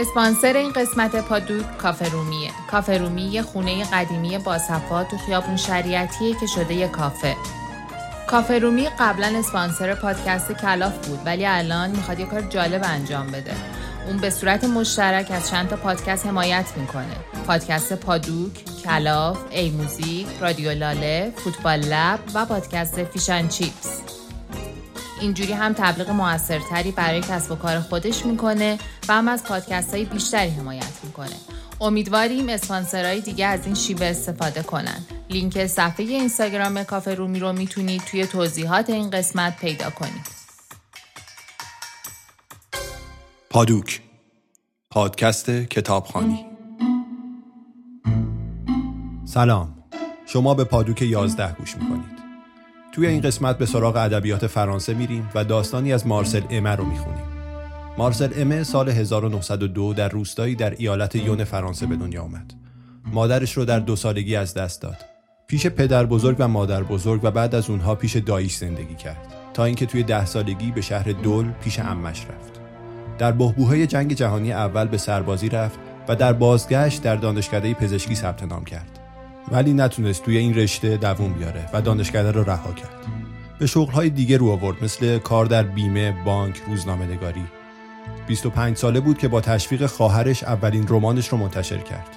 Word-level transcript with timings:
اسپانسر 0.00 0.56
این 0.56 0.72
قسمت 0.72 1.16
پادوک 1.16 1.78
کافه 1.78 2.08
رومیه 2.08 2.50
کافه 2.70 2.98
رومی 2.98 3.22
یه 3.22 3.42
خونه 3.42 3.84
قدیمی 3.84 4.38
باصفا 4.38 5.04
تو 5.04 5.18
خیابون 5.18 5.56
شریعتیه 5.56 6.34
که 6.40 6.46
شده 6.46 6.74
یه 6.74 6.88
کافه. 6.88 7.36
کافه 8.26 8.58
رومی 8.58 8.88
قبلا 8.98 9.38
اسپانسر 9.38 9.94
پادکست 9.94 10.52
کلاف 10.52 11.06
بود 11.06 11.18
ولی 11.24 11.46
الان 11.46 11.90
می‌خواد 11.90 12.20
یه 12.20 12.26
کار 12.26 12.40
جالب 12.40 12.82
انجام 12.84 13.26
بده. 13.26 13.52
اون 14.06 14.16
به 14.16 14.30
صورت 14.30 14.64
مشترک 14.64 15.30
از 15.30 15.50
چند 15.50 15.68
تا 15.68 15.76
پادکست 15.76 16.26
حمایت 16.26 16.66
می‌کنه. 16.76 17.16
پادکست 17.46 17.92
پادوک، 17.92 18.52
کلاف، 18.84 19.38
ای 19.50 19.70
موزیک، 19.70 20.26
رادیو 20.40 20.70
لاله، 20.70 21.32
فوتبال 21.36 21.80
لب 21.80 22.18
و 22.34 22.46
پادکست 22.46 23.04
Fish 23.04 23.29
and 23.29 23.48
Chips. 23.48 24.00
اینجوری 25.20 25.52
هم 25.52 25.72
تبلیغ 25.72 26.10
موثرتری 26.10 26.92
برای 26.92 27.20
کسب 27.20 27.52
و 27.52 27.54
کار 27.54 27.80
خودش 27.80 28.26
می‌کنه 28.26 28.78
و 29.10 29.12
هم 29.12 29.28
از 29.28 29.44
پادکست 29.44 29.94
های 29.94 30.04
بیشتری 30.04 30.50
حمایت 30.50 30.98
می‌کنه. 31.04 31.36
امیدواریم 31.80 32.48
اسپانسرهای 32.48 33.20
دیگه 33.20 33.46
از 33.46 33.66
این 33.66 33.74
شیوه 33.74 34.06
استفاده 34.06 34.62
کنن. 34.62 35.06
لینک 35.30 35.66
صفحه 35.66 36.06
اینستاگرام 36.06 36.84
کافه 36.84 37.14
رومی 37.14 37.38
رو 37.38 37.52
می‌تونید 37.52 38.02
توی 38.02 38.26
توضیحات 38.26 38.90
این 38.90 39.10
قسمت 39.10 39.56
پیدا 39.56 39.90
کنید. 39.90 40.26
پادوک. 43.50 44.02
پادکست 44.90 45.50
کتابخانی 45.50 46.46
سلام. 49.24 49.84
شما 50.26 50.54
به 50.54 50.64
پادوک 50.64 51.02
11 51.02 51.52
گوش 51.52 51.76
می‌کنید. 51.76 52.20
توی 52.92 53.06
این 53.06 53.20
قسمت 53.20 53.58
به 53.58 53.66
سراغ 53.66 53.96
ادبیات 53.96 54.46
فرانسه 54.46 54.94
میریم 54.94 55.30
و 55.34 55.44
داستانی 55.44 55.92
از 55.92 56.06
مارسل 56.06 56.42
امه 56.50 56.70
رو 56.76 56.84
می‌خونیم. 56.84 57.29
مارسل 58.00 58.30
امه 58.36 58.62
سال 58.62 58.88
1902 58.88 59.94
در 59.94 60.08
روستایی 60.08 60.54
در 60.54 60.74
ایالت 60.78 61.16
یون 61.16 61.44
فرانسه 61.44 61.86
به 61.86 61.96
دنیا 61.96 62.22
آمد. 62.22 62.54
مادرش 63.12 63.52
رو 63.52 63.64
در 63.64 63.78
دو 63.78 63.96
سالگی 63.96 64.36
از 64.36 64.54
دست 64.54 64.82
داد. 64.82 64.96
پیش 65.46 65.66
پدر 65.66 66.06
بزرگ 66.06 66.36
و 66.38 66.48
مادر 66.48 66.82
بزرگ 66.82 67.20
و 67.22 67.30
بعد 67.30 67.54
از 67.54 67.70
اونها 67.70 67.94
پیش 67.94 68.16
داییش 68.16 68.56
زندگی 68.56 68.94
کرد. 68.94 69.34
تا 69.54 69.64
اینکه 69.64 69.86
توی 69.86 70.02
ده 70.02 70.26
سالگی 70.26 70.70
به 70.70 70.80
شهر 70.80 71.12
دول 71.12 71.50
پیش 71.50 71.78
امش 71.78 72.20
رفت. 72.20 72.60
در 73.18 73.32
بهبوهای 73.32 73.86
جنگ 73.86 74.12
جهانی 74.12 74.52
اول 74.52 74.88
به 74.88 74.98
سربازی 74.98 75.48
رفت 75.48 75.78
و 76.08 76.16
در 76.16 76.32
بازگشت 76.32 77.02
در 77.02 77.16
دانشکده 77.16 77.74
پزشکی 77.74 78.14
ثبت 78.14 78.42
نام 78.42 78.64
کرد. 78.64 78.98
ولی 79.52 79.72
نتونست 79.72 80.22
توی 80.22 80.36
این 80.36 80.54
رشته 80.54 80.96
دووم 80.96 81.32
بیاره 81.32 81.70
و 81.72 81.82
دانشکده 81.82 82.30
رو 82.32 82.44
رها 82.44 82.72
کرد. 82.72 83.06
به 83.58 83.66
شغلهای 83.66 84.10
دیگه 84.10 84.36
رو 84.36 84.50
آورد 84.50 84.84
مثل 84.84 85.18
کار 85.18 85.46
در 85.46 85.62
بیمه، 85.62 86.24
بانک، 86.24 86.62
روزنامه 86.68 87.06
نگاری 87.06 87.44
25 88.26 88.76
ساله 88.76 89.00
بود 89.00 89.18
که 89.18 89.28
با 89.28 89.40
تشویق 89.40 89.86
خواهرش 89.86 90.44
اولین 90.44 90.86
رمانش 90.88 91.28
رو 91.28 91.38
منتشر 91.38 91.78
کرد 91.78 92.16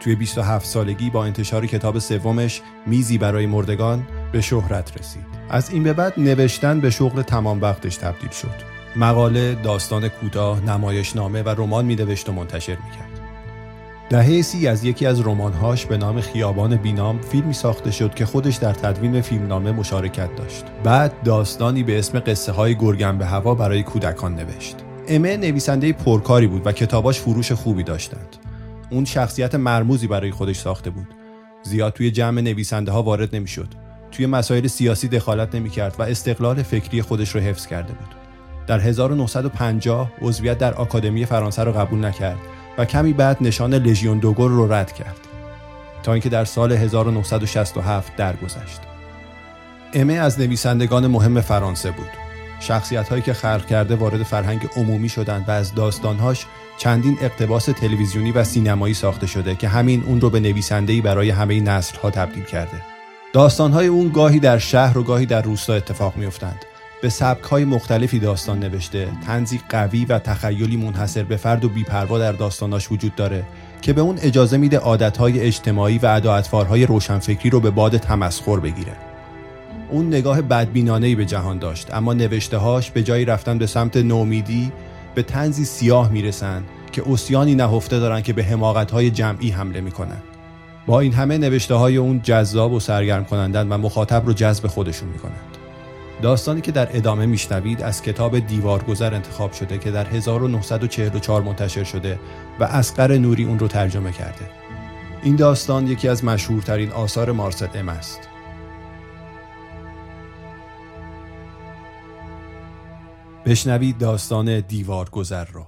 توی 0.00 0.14
27 0.14 0.66
سالگی 0.66 1.10
با 1.10 1.24
انتشار 1.24 1.66
کتاب 1.66 1.98
سومش 1.98 2.62
میزی 2.86 3.18
برای 3.18 3.46
مردگان 3.46 4.06
به 4.32 4.40
شهرت 4.40 4.98
رسید 4.98 5.26
از 5.50 5.70
این 5.70 5.82
به 5.82 5.92
بعد 5.92 6.12
نوشتن 6.16 6.80
به 6.80 6.90
شغل 6.90 7.22
تمام 7.22 7.60
وقتش 7.60 7.96
تبدیل 7.96 8.30
شد 8.30 8.76
مقاله، 8.96 9.54
داستان 9.54 10.08
کوتاه، 10.08 10.60
نمایشنامه 10.60 11.42
و 11.42 11.48
رمان 11.48 11.84
می‌نوشت 11.84 12.28
و 12.28 12.32
منتشر 12.32 12.76
می‌کرد. 12.76 13.20
دهه 14.10 14.42
سی 14.42 14.68
از 14.68 14.84
یکی 14.84 15.06
از 15.06 15.20
رمانهاش 15.20 15.86
به 15.86 15.96
نام 15.96 16.20
خیابان 16.20 16.76
بینام 16.76 17.20
فیلمی 17.20 17.52
ساخته 17.52 17.90
شد 17.90 18.14
که 18.14 18.26
خودش 18.26 18.56
در 18.56 18.72
تدوین 18.72 19.20
فیلمنامه 19.20 19.72
مشارکت 19.72 20.36
داشت. 20.36 20.64
بعد 20.84 21.22
داستانی 21.24 21.82
به 21.82 21.98
اسم 21.98 22.18
قصه 22.18 22.52
های 22.52 22.74
گرگن 22.74 23.18
به 23.18 23.26
هوا 23.26 23.54
برای 23.54 23.82
کودکان 23.82 24.34
نوشت. 24.34 24.85
امه 25.08 25.36
نویسنده 25.36 25.92
پرکاری 25.92 26.46
بود 26.46 26.66
و 26.66 26.72
کتاباش 26.72 27.20
فروش 27.20 27.52
خوبی 27.52 27.82
داشتند. 27.82 28.36
اون 28.90 29.04
شخصیت 29.04 29.54
مرموزی 29.54 30.06
برای 30.06 30.30
خودش 30.30 30.56
ساخته 30.56 30.90
بود. 30.90 31.08
زیاد 31.62 31.92
توی 31.92 32.10
جمع 32.10 32.40
نویسنده 32.40 32.92
ها 32.92 33.02
وارد 33.02 33.36
نمی‌شد. 33.36 33.68
توی 34.12 34.26
مسائل 34.26 34.66
سیاسی 34.66 35.08
دخالت 35.08 35.54
نمی‌کرد 35.54 35.96
و 35.98 36.02
استقلال 36.02 36.62
فکری 36.62 37.02
خودش 37.02 37.34
رو 37.34 37.40
حفظ 37.40 37.66
کرده 37.66 37.92
بود. 37.92 38.14
در 38.66 38.80
1950 38.80 40.12
عضویت 40.22 40.58
در 40.58 40.74
آکادمی 40.74 41.26
فرانسه 41.26 41.64
را 41.64 41.72
قبول 41.72 42.04
نکرد 42.04 42.38
و 42.78 42.84
کمی 42.84 43.12
بعد 43.12 43.36
نشان 43.40 43.74
لژیون 43.74 44.18
دوگور 44.18 44.50
رو 44.50 44.72
رد 44.72 44.92
کرد 44.92 45.20
تا 46.02 46.12
اینکه 46.12 46.28
در 46.28 46.44
سال 46.44 46.72
1967 46.72 48.16
درگذشت. 48.16 48.80
امه 49.94 50.14
از 50.14 50.40
نویسندگان 50.40 51.06
مهم 51.06 51.40
فرانسه 51.40 51.90
بود. 51.90 52.25
شخصیت 52.66 53.08
هایی 53.08 53.22
که 53.22 53.32
خلق 53.32 53.66
کرده 53.66 53.96
وارد 53.96 54.22
فرهنگ 54.22 54.68
عمومی 54.76 55.08
شدند 55.08 55.48
و 55.48 55.50
از 55.50 55.74
داستانهاش 55.74 56.46
چندین 56.78 57.18
اقتباس 57.20 57.64
تلویزیونی 57.64 58.32
و 58.32 58.44
سینمایی 58.44 58.94
ساخته 58.94 59.26
شده 59.26 59.54
که 59.54 59.68
همین 59.68 60.02
اون 60.06 60.20
رو 60.20 60.30
به 60.30 60.40
نویسنده‌ای 60.40 61.00
برای 61.00 61.30
همه 61.30 61.60
نسل 61.60 61.98
ها 61.98 62.10
تبدیل 62.10 62.44
کرده. 62.44 62.82
داستانهای 63.32 63.86
اون 63.86 64.08
گاهی 64.08 64.40
در 64.40 64.58
شهر 64.58 64.98
و 64.98 65.02
گاهی 65.02 65.26
در 65.26 65.42
روستا 65.42 65.74
اتفاق 65.74 66.16
میافتند 66.16 66.64
به 67.02 67.10
های 67.50 67.64
مختلفی 67.64 68.18
داستان 68.18 68.58
نوشته 68.58 69.08
تنزی 69.26 69.60
قوی 69.68 70.04
و 70.04 70.18
تخیلی 70.18 70.76
منحصر 70.76 71.22
به 71.22 71.36
فرد 71.36 71.64
و 71.64 71.68
بیپروا 71.68 72.18
در 72.18 72.32
داستاناش 72.32 72.92
وجود 72.92 73.14
داره 73.14 73.44
که 73.82 73.92
به 73.92 74.00
اون 74.00 74.18
اجازه 74.22 74.56
میده 74.56 74.78
عادتهای 74.78 75.40
اجتماعی 75.40 75.98
و 75.98 76.06
اداعتوارهای 76.06 76.86
روشنفکری 76.86 77.50
رو 77.50 77.60
به 77.60 77.70
باد 77.70 77.96
تمسخر 77.96 78.60
بگیره 78.60 79.05
اون 79.90 80.08
نگاه 80.08 80.42
بدبینانهی 80.42 81.14
به 81.14 81.24
جهان 81.24 81.58
داشت 81.58 81.94
اما 81.94 82.12
نوشتههاش 82.14 82.90
به 82.90 83.02
جایی 83.02 83.24
رفتن 83.24 83.58
به 83.58 83.66
سمت 83.66 83.96
نومیدی 83.96 84.72
به 85.14 85.22
تنزی 85.22 85.64
سیاه 85.64 86.12
می‌رسن 86.12 86.62
که 86.92 87.02
اوسیانی 87.02 87.54
نهفته 87.54 87.98
دارن 87.98 88.22
که 88.22 88.32
به 88.32 88.44
حماقتهای 88.44 89.10
جمعی 89.10 89.50
حمله 89.50 89.80
می‌کنن 89.80 90.22
با 90.86 91.00
این 91.00 91.12
همه 91.12 91.38
نوشته 91.38 91.74
های 91.74 91.96
اون 91.96 92.22
جذاب 92.22 92.72
و 92.72 92.80
سرگرم 92.80 93.24
کنندن 93.24 93.68
و 93.68 93.78
مخاطب 93.78 94.26
رو 94.26 94.32
جذب 94.32 94.66
خودشون 94.66 95.08
می‌کنند 95.08 95.56
داستانی 96.22 96.60
که 96.60 96.72
در 96.72 96.88
ادامه 96.96 97.26
میشنوید 97.26 97.82
از 97.82 98.02
کتاب 98.02 98.38
دیوارگذر 98.38 99.14
انتخاب 99.14 99.52
شده 99.52 99.78
که 99.78 99.90
در 99.90 100.06
1944 100.06 101.42
منتشر 101.42 101.84
شده 101.84 102.18
و 102.60 102.64
اسقر 102.64 103.18
نوری 103.18 103.44
اون 103.44 103.58
رو 103.58 103.68
ترجمه 103.68 104.12
کرده. 104.12 104.50
این 105.22 105.36
داستان 105.36 105.86
یکی 105.86 106.08
از 106.08 106.24
مشهورترین 106.24 106.92
آثار 106.92 107.32
مارسل 107.32 107.66
ام 107.74 107.88
است. 107.88 108.28
بشنوید 113.46 113.98
داستان 113.98 114.60
دیوارگذر 114.60 115.44
رو. 115.44 115.66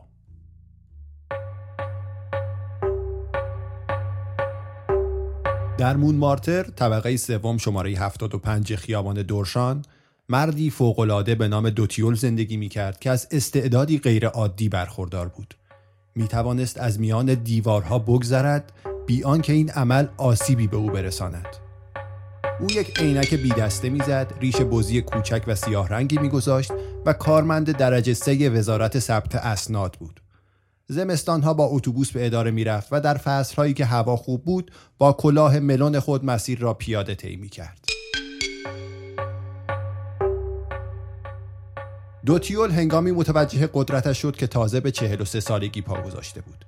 در 5.79 5.97
مون 5.97 6.15
مارتر 6.15 6.63
طبقه 6.63 7.17
سوم 7.17 7.57
شماره 7.57 7.91
75 7.91 8.75
خیابان 8.75 9.23
دورشان 9.23 9.85
مردی 10.29 10.71
فوقالعاده 10.71 11.35
به 11.35 11.49
نام 11.49 11.71
دوتیول 11.71 12.15
زندگی 12.15 12.57
می 12.57 12.69
کرد 12.69 13.01
که 13.01 13.11
از 13.11 13.29
استعدادی 13.31 13.99
غیرعادی 13.99 14.69
برخوردار 14.69 15.29
بود. 15.29 15.55
می 16.15 16.29
توانست 16.29 16.79
از 16.79 17.01
میان 17.01 17.35
دیوارها 17.35 17.99
بگذرد 17.99 18.73
بی 19.07 19.25
آنکه 19.25 19.53
این 19.53 19.71
عمل 19.71 20.07
آسیبی 20.17 20.67
به 20.67 20.77
او 20.77 20.91
برساند. 20.91 21.68
او 22.61 22.71
یک 22.71 23.01
عینک 23.01 23.35
بی 23.35 23.49
دسته 23.49 23.89
می‌زد، 23.89 24.33
ریش 24.41 24.57
بزی 24.57 25.03
کوچک 25.03 25.45
و 25.47 25.55
سیاه 25.55 25.89
رنگی 25.89 26.19
میگذاشت 26.19 26.73
و 27.07 27.13
کارمند 27.13 27.77
درجه 27.77 28.15
سه 28.15 28.51
وزارت 28.51 28.99
ثبت 28.99 29.35
اسناد 29.35 29.97
بود. 30.01 30.21
زمستانها 30.87 31.55
با 31.55 31.65
اتوبوس 31.65 32.13
به 32.13 32.27
اداره 32.27 32.51
می‌رفت 32.51 32.89
و 32.93 33.01
در 33.01 33.15
فصلهایی 33.15 33.75
که 33.75 33.85
هوا 33.85 34.17
خوب 34.17 34.45
بود 34.45 34.71
با 34.99 35.13
کلاه 35.13 35.59
ملون 35.59 36.01
خود 36.01 36.25
مسیر 36.25 36.59
را 36.59 36.75
پیاده 36.75 37.15
طی 37.15 37.37
می 37.37 37.49
کرد. 37.49 37.85
دوتیول 42.27 42.71
هنگامی 42.71 43.11
متوجه 43.11 43.71
قدرتش 43.75 44.23
شد 44.23 44.37
که 44.37 44.47
تازه 44.47 44.81
به 44.81 44.91
43 44.91 45.41
سالگی 45.41 45.83
پا 45.83 46.03
گذاشته 46.03 46.41
بود. 46.41 46.65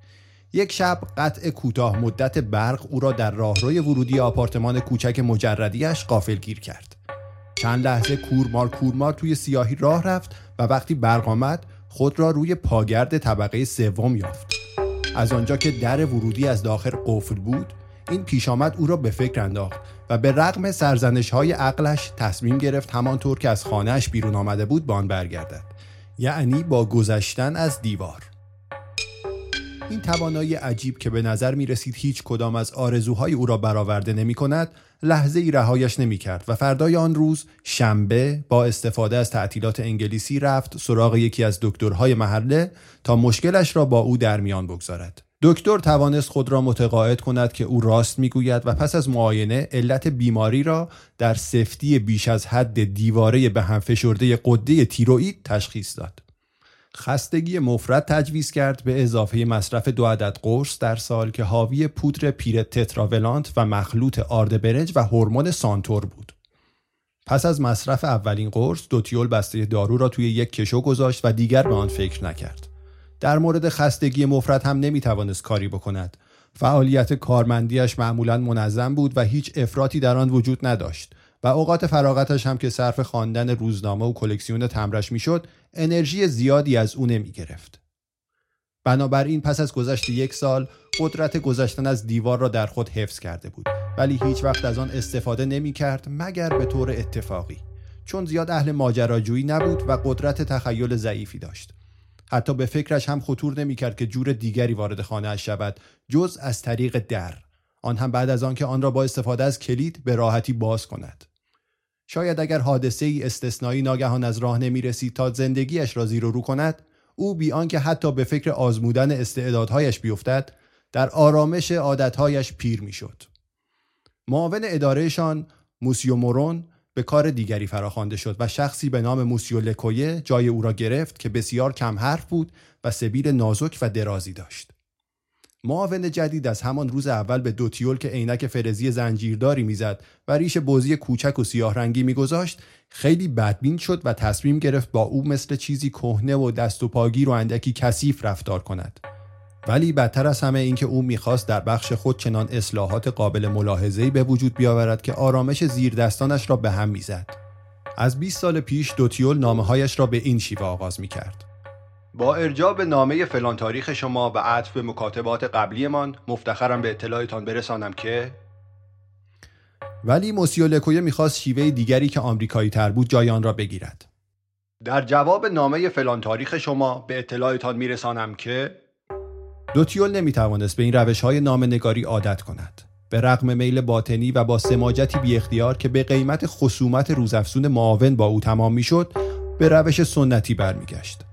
یک 0.52 0.72
شب 0.72 1.00
قطع 1.16 1.50
کوتاه 1.50 1.98
مدت 1.98 2.38
برق 2.38 2.86
او 2.90 3.00
را 3.00 3.12
در 3.12 3.30
راهروی 3.30 3.78
ورودی 3.78 4.20
آپارتمان 4.20 4.80
کوچک 4.80 5.18
مجردیش 5.18 6.06
گیر 6.40 6.60
کرد. 6.60 6.96
چند 7.54 7.84
لحظه 7.84 8.16
کورمار 8.16 8.68
کورمار 8.68 9.12
توی 9.12 9.34
سیاهی 9.34 9.74
راه 9.74 10.02
رفت 10.02 10.36
و 10.58 10.62
وقتی 10.62 10.94
برق 10.94 11.28
آمد 11.28 11.66
خود 11.88 12.18
را 12.18 12.30
روی 12.30 12.54
پاگرد 12.54 13.18
طبقه 13.18 13.64
سوم 13.64 14.16
یافت. 14.16 14.46
از 15.16 15.32
آنجا 15.32 15.56
که 15.56 15.70
در 15.70 16.04
ورودی 16.04 16.48
از 16.48 16.62
داخل 16.62 16.90
قفل 17.06 17.34
بود 17.34 17.72
این 18.10 18.24
پیش 18.24 18.48
آمد 18.48 18.74
او 18.78 18.86
را 18.86 18.96
به 18.96 19.10
فکر 19.10 19.40
انداخت 19.40 19.80
و 20.10 20.18
به 20.18 20.32
رغم 20.32 20.72
سرزنش 20.72 21.30
های 21.30 21.52
عقلش 21.52 22.12
تصمیم 22.16 22.58
گرفت 22.58 22.90
همانطور 22.90 23.38
که 23.38 23.48
از 23.48 23.64
خانهش 23.64 24.08
بیرون 24.08 24.34
آمده 24.34 24.64
بود 24.64 24.86
بان 24.86 25.08
برگردد 25.08 25.64
یعنی 26.18 26.62
با 26.62 26.84
گذشتن 26.84 27.56
از 27.56 27.82
دیوار 27.82 28.29
این 29.90 30.00
توانایی 30.00 30.54
عجیب 30.54 30.98
که 30.98 31.10
به 31.10 31.22
نظر 31.22 31.54
می 31.54 31.66
رسید 31.66 31.94
هیچ 31.96 32.22
کدام 32.22 32.56
از 32.56 32.72
آرزوهای 32.72 33.32
او 33.32 33.46
را 33.46 33.56
برآورده 33.56 34.12
نمی 34.12 34.34
کند 34.34 34.68
لحظه 35.02 35.40
ای 35.40 35.50
رهایش 35.50 36.00
نمی 36.00 36.18
کرد 36.18 36.44
و 36.48 36.54
فردای 36.54 36.96
آن 36.96 37.14
روز 37.14 37.44
شنبه 37.64 38.44
با 38.48 38.64
استفاده 38.64 39.16
از 39.16 39.30
تعطیلات 39.30 39.80
انگلیسی 39.80 40.38
رفت 40.38 40.78
سراغ 40.78 41.16
یکی 41.16 41.44
از 41.44 41.58
دکترهای 41.62 42.14
محله 42.14 42.70
تا 43.04 43.16
مشکلش 43.16 43.76
را 43.76 43.84
با 43.84 43.98
او 43.98 44.16
در 44.16 44.40
میان 44.40 44.66
بگذارد. 44.66 45.22
دکتر 45.42 45.78
توانست 45.78 46.28
خود 46.28 46.52
را 46.52 46.60
متقاعد 46.60 47.20
کند 47.20 47.52
که 47.52 47.64
او 47.64 47.80
راست 47.80 48.18
می‌گوید 48.18 48.62
و 48.66 48.74
پس 48.74 48.94
از 48.94 49.08
معاینه 49.08 49.68
علت 49.72 50.08
بیماری 50.08 50.62
را 50.62 50.88
در 51.18 51.34
سفتی 51.34 51.98
بیش 51.98 52.28
از 52.28 52.46
حد 52.46 52.94
دیواره 52.94 53.48
به 53.48 53.62
هم 53.62 53.80
فشرده 53.80 54.40
قده 54.44 54.84
تیروئید 54.84 55.40
تشخیص 55.44 55.98
داد. 55.98 56.29
خستگی 56.96 57.58
مفرد 57.58 58.04
تجویز 58.04 58.50
کرد 58.50 58.82
به 58.84 59.02
اضافه 59.02 59.38
مصرف 59.38 59.88
دو 59.88 60.06
عدد 60.06 60.38
قرص 60.42 60.78
در 60.78 60.96
سال 60.96 61.30
که 61.30 61.44
حاوی 61.44 61.88
پودر 61.88 62.30
پیر 62.30 62.62
تتراولانت 62.62 63.52
و 63.56 63.66
مخلوط 63.66 64.18
آرد 64.18 64.62
برنج 64.62 64.92
و 64.94 65.02
هورمون 65.02 65.50
سانتور 65.50 66.04
بود. 66.04 66.32
پس 67.26 67.46
از 67.46 67.60
مصرف 67.60 68.04
اولین 68.04 68.50
قرص 68.50 68.86
دوتیول 68.90 69.26
بسته 69.26 69.66
دارو 69.66 69.96
را 69.96 70.08
توی 70.08 70.30
یک 70.30 70.52
کشو 70.52 70.80
گذاشت 70.80 71.20
و 71.24 71.32
دیگر 71.32 71.62
به 71.62 71.74
آن 71.74 71.88
فکر 71.88 72.24
نکرد. 72.24 72.68
در 73.20 73.38
مورد 73.38 73.68
خستگی 73.68 74.24
مفرد 74.24 74.62
هم 74.62 74.80
نمی‌توانست 74.80 75.42
کاری 75.42 75.68
بکند. 75.68 76.16
فعالیت 76.54 77.12
کارمندیش 77.12 77.98
معمولا 77.98 78.38
منظم 78.38 78.94
بود 78.94 79.12
و 79.16 79.20
هیچ 79.24 79.52
افراطی 79.56 80.00
در 80.00 80.16
آن 80.16 80.30
وجود 80.30 80.66
نداشت 80.66 81.14
و 81.42 81.48
اوقات 81.48 81.86
فراغتش 81.86 82.46
هم 82.46 82.58
که 82.58 82.70
صرف 82.70 83.00
خواندن 83.00 83.50
روزنامه 83.50 84.04
و 84.04 84.12
کلکسیون 84.12 84.66
تمرش 84.66 85.12
می‌شد 85.12 85.46
انرژی 85.74 86.26
زیادی 86.26 86.76
از 86.76 86.94
او 86.94 87.06
نمی 87.06 87.30
گرفت. 87.30 87.80
بنابراین 88.84 89.40
پس 89.40 89.60
از 89.60 89.72
گذشت 89.72 90.08
یک 90.08 90.34
سال 90.34 90.68
قدرت 90.98 91.36
گذشتن 91.36 91.86
از 91.86 92.06
دیوار 92.06 92.38
را 92.38 92.48
در 92.48 92.66
خود 92.66 92.88
حفظ 92.88 93.18
کرده 93.18 93.50
بود. 93.50 93.66
ولی 93.98 94.18
هیچ 94.22 94.44
وقت 94.44 94.64
از 94.64 94.78
آن 94.78 94.90
استفاده 94.90 95.44
نمی 95.44 95.72
کرد 95.72 96.06
مگر 96.10 96.58
به 96.58 96.64
طور 96.64 96.90
اتفاقی. 96.90 97.58
چون 98.04 98.24
زیاد 98.24 98.50
اهل 98.50 98.72
ماجراجویی 98.72 99.44
نبود 99.44 99.88
و 99.88 99.92
قدرت 99.92 100.42
تخیل 100.42 100.96
ضعیفی 100.96 101.38
داشت. 101.38 101.74
حتی 102.30 102.54
به 102.54 102.66
فکرش 102.66 103.08
هم 103.08 103.20
خطور 103.20 103.60
نمی 103.60 103.74
کرد 103.74 103.96
که 103.96 104.06
جور 104.06 104.32
دیگری 104.32 104.74
وارد 104.74 105.02
خانه 105.02 105.36
شود 105.36 105.80
جز 106.08 106.38
از 106.40 106.62
طریق 106.62 106.98
در. 107.08 107.34
آن 107.82 107.96
هم 107.96 108.10
بعد 108.10 108.30
از 108.30 108.42
آنکه 108.42 108.66
آن 108.66 108.82
را 108.82 108.90
با 108.90 109.04
استفاده 109.04 109.44
از 109.44 109.58
کلید 109.58 110.04
به 110.04 110.14
راحتی 110.14 110.52
باز 110.52 110.86
کند. 110.86 111.24
شاید 112.12 112.40
اگر 112.40 112.58
حادثه 112.58 113.06
ای 113.06 113.22
استثنایی 113.22 113.82
ناگهان 113.82 114.24
از 114.24 114.38
راه 114.38 114.58
نمی 114.58 114.80
رسید 114.80 115.14
تا 115.14 115.30
زندگیش 115.30 115.96
را 115.96 116.06
زیر 116.06 116.24
و 116.24 116.30
رو 116.30 116.40
کند 116.40 116.82
او 117.14 117.34
بی 117.34 117.52
آنکه 117.52 117.78
حتی 117.78 118.12
به 118.12 118.24
فکر 118.24 118.50
آزمودن 118.50 119.10
استعدادهایش 119.10 120.00
بیفتد 120.00 120.52
در 120.92 121.08
آرامش 121.08 121.72
عادتهایش 121.72 122.52
پیر 122.52 122.82
می‌شد. 122.82 123.22
معاون 124.28 124.60
ادارهشان 124.64 125.46
موسیو 125.80 126.16
مورون 126.16 126.64
به 126.94 127.02
کار 127.02 127.30
دیگری 127.30 127.66
فراخوانده 127.66 128.16
شد 128.16 128.36
و 128.38 128.48
شخصی 128.48 128.88
به 128.88 129.02
نام 129.02 129.22
موسیو 129.22 129.60
لکویه 129.60 130.20
جای 130.24 130.48
او 130.48 130.62
را 130.62 130.72
گرفت 130.72 131.18
که 131.18 131.28
بسیار 131.28 131.72
کم 131.72 131.98
حرف 131.98 132.24
بود 132.24 132.52
و 132.84 132.90
سبیل 132.90 133.28
نازک 133.28 133.78
و 133.82 133.90
درازی 133.90 134.32
داشت. 134.32 134.70
معاون 135.64 136.10
جدید 136.10 136.46
از 136.46 136.62
همان 136.62 136.88
روز 136.88 137.06
اول 137.06 137.40
به 137.40 137.52
دوتیول 137.52 137.96
که 137.96 138.08
عینک 138.08 138.46
فرزی 138.46 138.90
زنجیرداری 138.90 139.62
می‌زد 139.62 140.02
و 140.28 140.32
ریش 140.32 140.58
بوزی 140.58 140.96
کوچک 140.96 141.38
و 141.38 141.44
سیاه 141.44 141.74
رنگی 141.74 142.02
میگذاشت 142.02 142.62
خیلی 142.88 143.28
بدبین 143.28 143.76
شد 143.76 144.02
و 144.04 144.12
تصمیم 144.12 144.58
گرفت 144.58 144.90
با 144.92 145.02
او 145.02 145.28
مثل 145.28 145.56
چیزی 145.56 145.90
کهنه 145.90 146.36
و 146.36 146.50
دست 146.50 146.82
و 146.82 146.88
پاگیر 146.88 147.28
و 147.28 147.32
اندکی 147.32 147.72
کثیف 147.72 148.24
رفتار 148.24 148.62
کند 148.62 149.00
ولی 149.68 149.92
بدتر 149.92 150.26
از 150.26 150.40
همه 150.40 150.58
اینکه 150.58 150.86
او 150.86 151.02
می‌خواست 151.02 151.48
در 151.48 151.60
بخش 151.60 151.92
خود 151.92 152.18
چنان 152.18 152.48
اصلاحات 152.52 153.08
قابل 153.08 153.48
ملاحظه‌ای 153.48 154.10
به 154.10 154.22
وجود 154.22 154.54
بیاورد 154.54 155.02
که 155.02 155.12
آرامش 155.12 155.64
زیر 155.64 155.94
دستانش 155.94 156.50
را 156.50 156.56
به 156.56 156.70
هم 156.70 156.88
می‌زد 156.88 157.26
از 157.96 158.20
20 158.20 158.38
سال 158.38 158.60
پیش 158.60 158.94
دوتیول 158.96 159.38
نامه 159.38 159.64
هایش 159.64 159.98
را 159.98 160.06
به 160.06 160.16
این 160.16 160.38
شیوه 160.38 160.62
آغاز 160.62 161.00
می 161.00 161.08
کرد. 161.08 161.49
با 162.20 162.34
ارجاع 162.34 162.74
به 162.74 162.84
نامه 162.84 163.24
فلان 163.24 163.56
تاریخ 163.56 163.92
شما 163.92 164.30
و 164.30 164.38
عطف 164.38 164.70
به 164.72 164.82
مکاتبات 164.82 165.44
قبلیمان 165.44 166.16
مفتخرم 166.28 166.82
به 166.82 166.90
اطلاعتان 166.90 167.44
برسانم 167.44 167.92
که 167.92 168.30
ولی 170.04 170.32
موسیو 170.32 170.66
لکویه 170.66 171.00
می‌خواست 171.00 171.40
شیوه 171.40 171.70
دیگری 171.70 172.08
که 172.08 172.20
آمریکایی 172.20 172.70
تر 172.70 172.90
بود 172.90 173.08
جای 173.08 173.30
آن 173.30 173.42
را 173.42 173.52
بگیرد. 173.52 174.06
در 174.84 175.02
جواب 175.02 175.46
نامه 175.46 175.88
فلان 175.88 176.20
تاریخ 176.20 176.58
شما 176.58 177.04
به 177.08 177.18
اطلاعتان 177.18 177.76
میرسانم 177.76 178.34
که 178.34 178.76
دوتیول 179.74 180.10
نمی‌توانست 180.10 180.76
به 180.76 180.82
این 180.82 180.92
روش 180.92 181.20
های 181.20 181.40
نگاری 181.40 182.02
عادت 182.02 182.42
کند. 182.42 182.82
به 183.10 183.20
رغم 183.20 183.56
میل 183.56 183.80
باطنی 183.80 184.32
و 184.32 184.44
با 184.44 184.58
سماجتی 184.58 185.18
بی 185.18 185.36
اختیار 185.36 185.76
که 185.76 185.88
به 185.88 186.02
قیمت 186.02 186.46
خصومت 186.46 187.10
روزافزون 187.10 187.68
معاون 187.68 188.16
با 188.16 188.26
او 188.26 188.40
تمام 188.40 188.72
می‌شد 188.72 189.12
به 189.58 189.68
روش 189.68 190.02
سنتی 190.02 190.54
برمیگشت. 190.54 191.29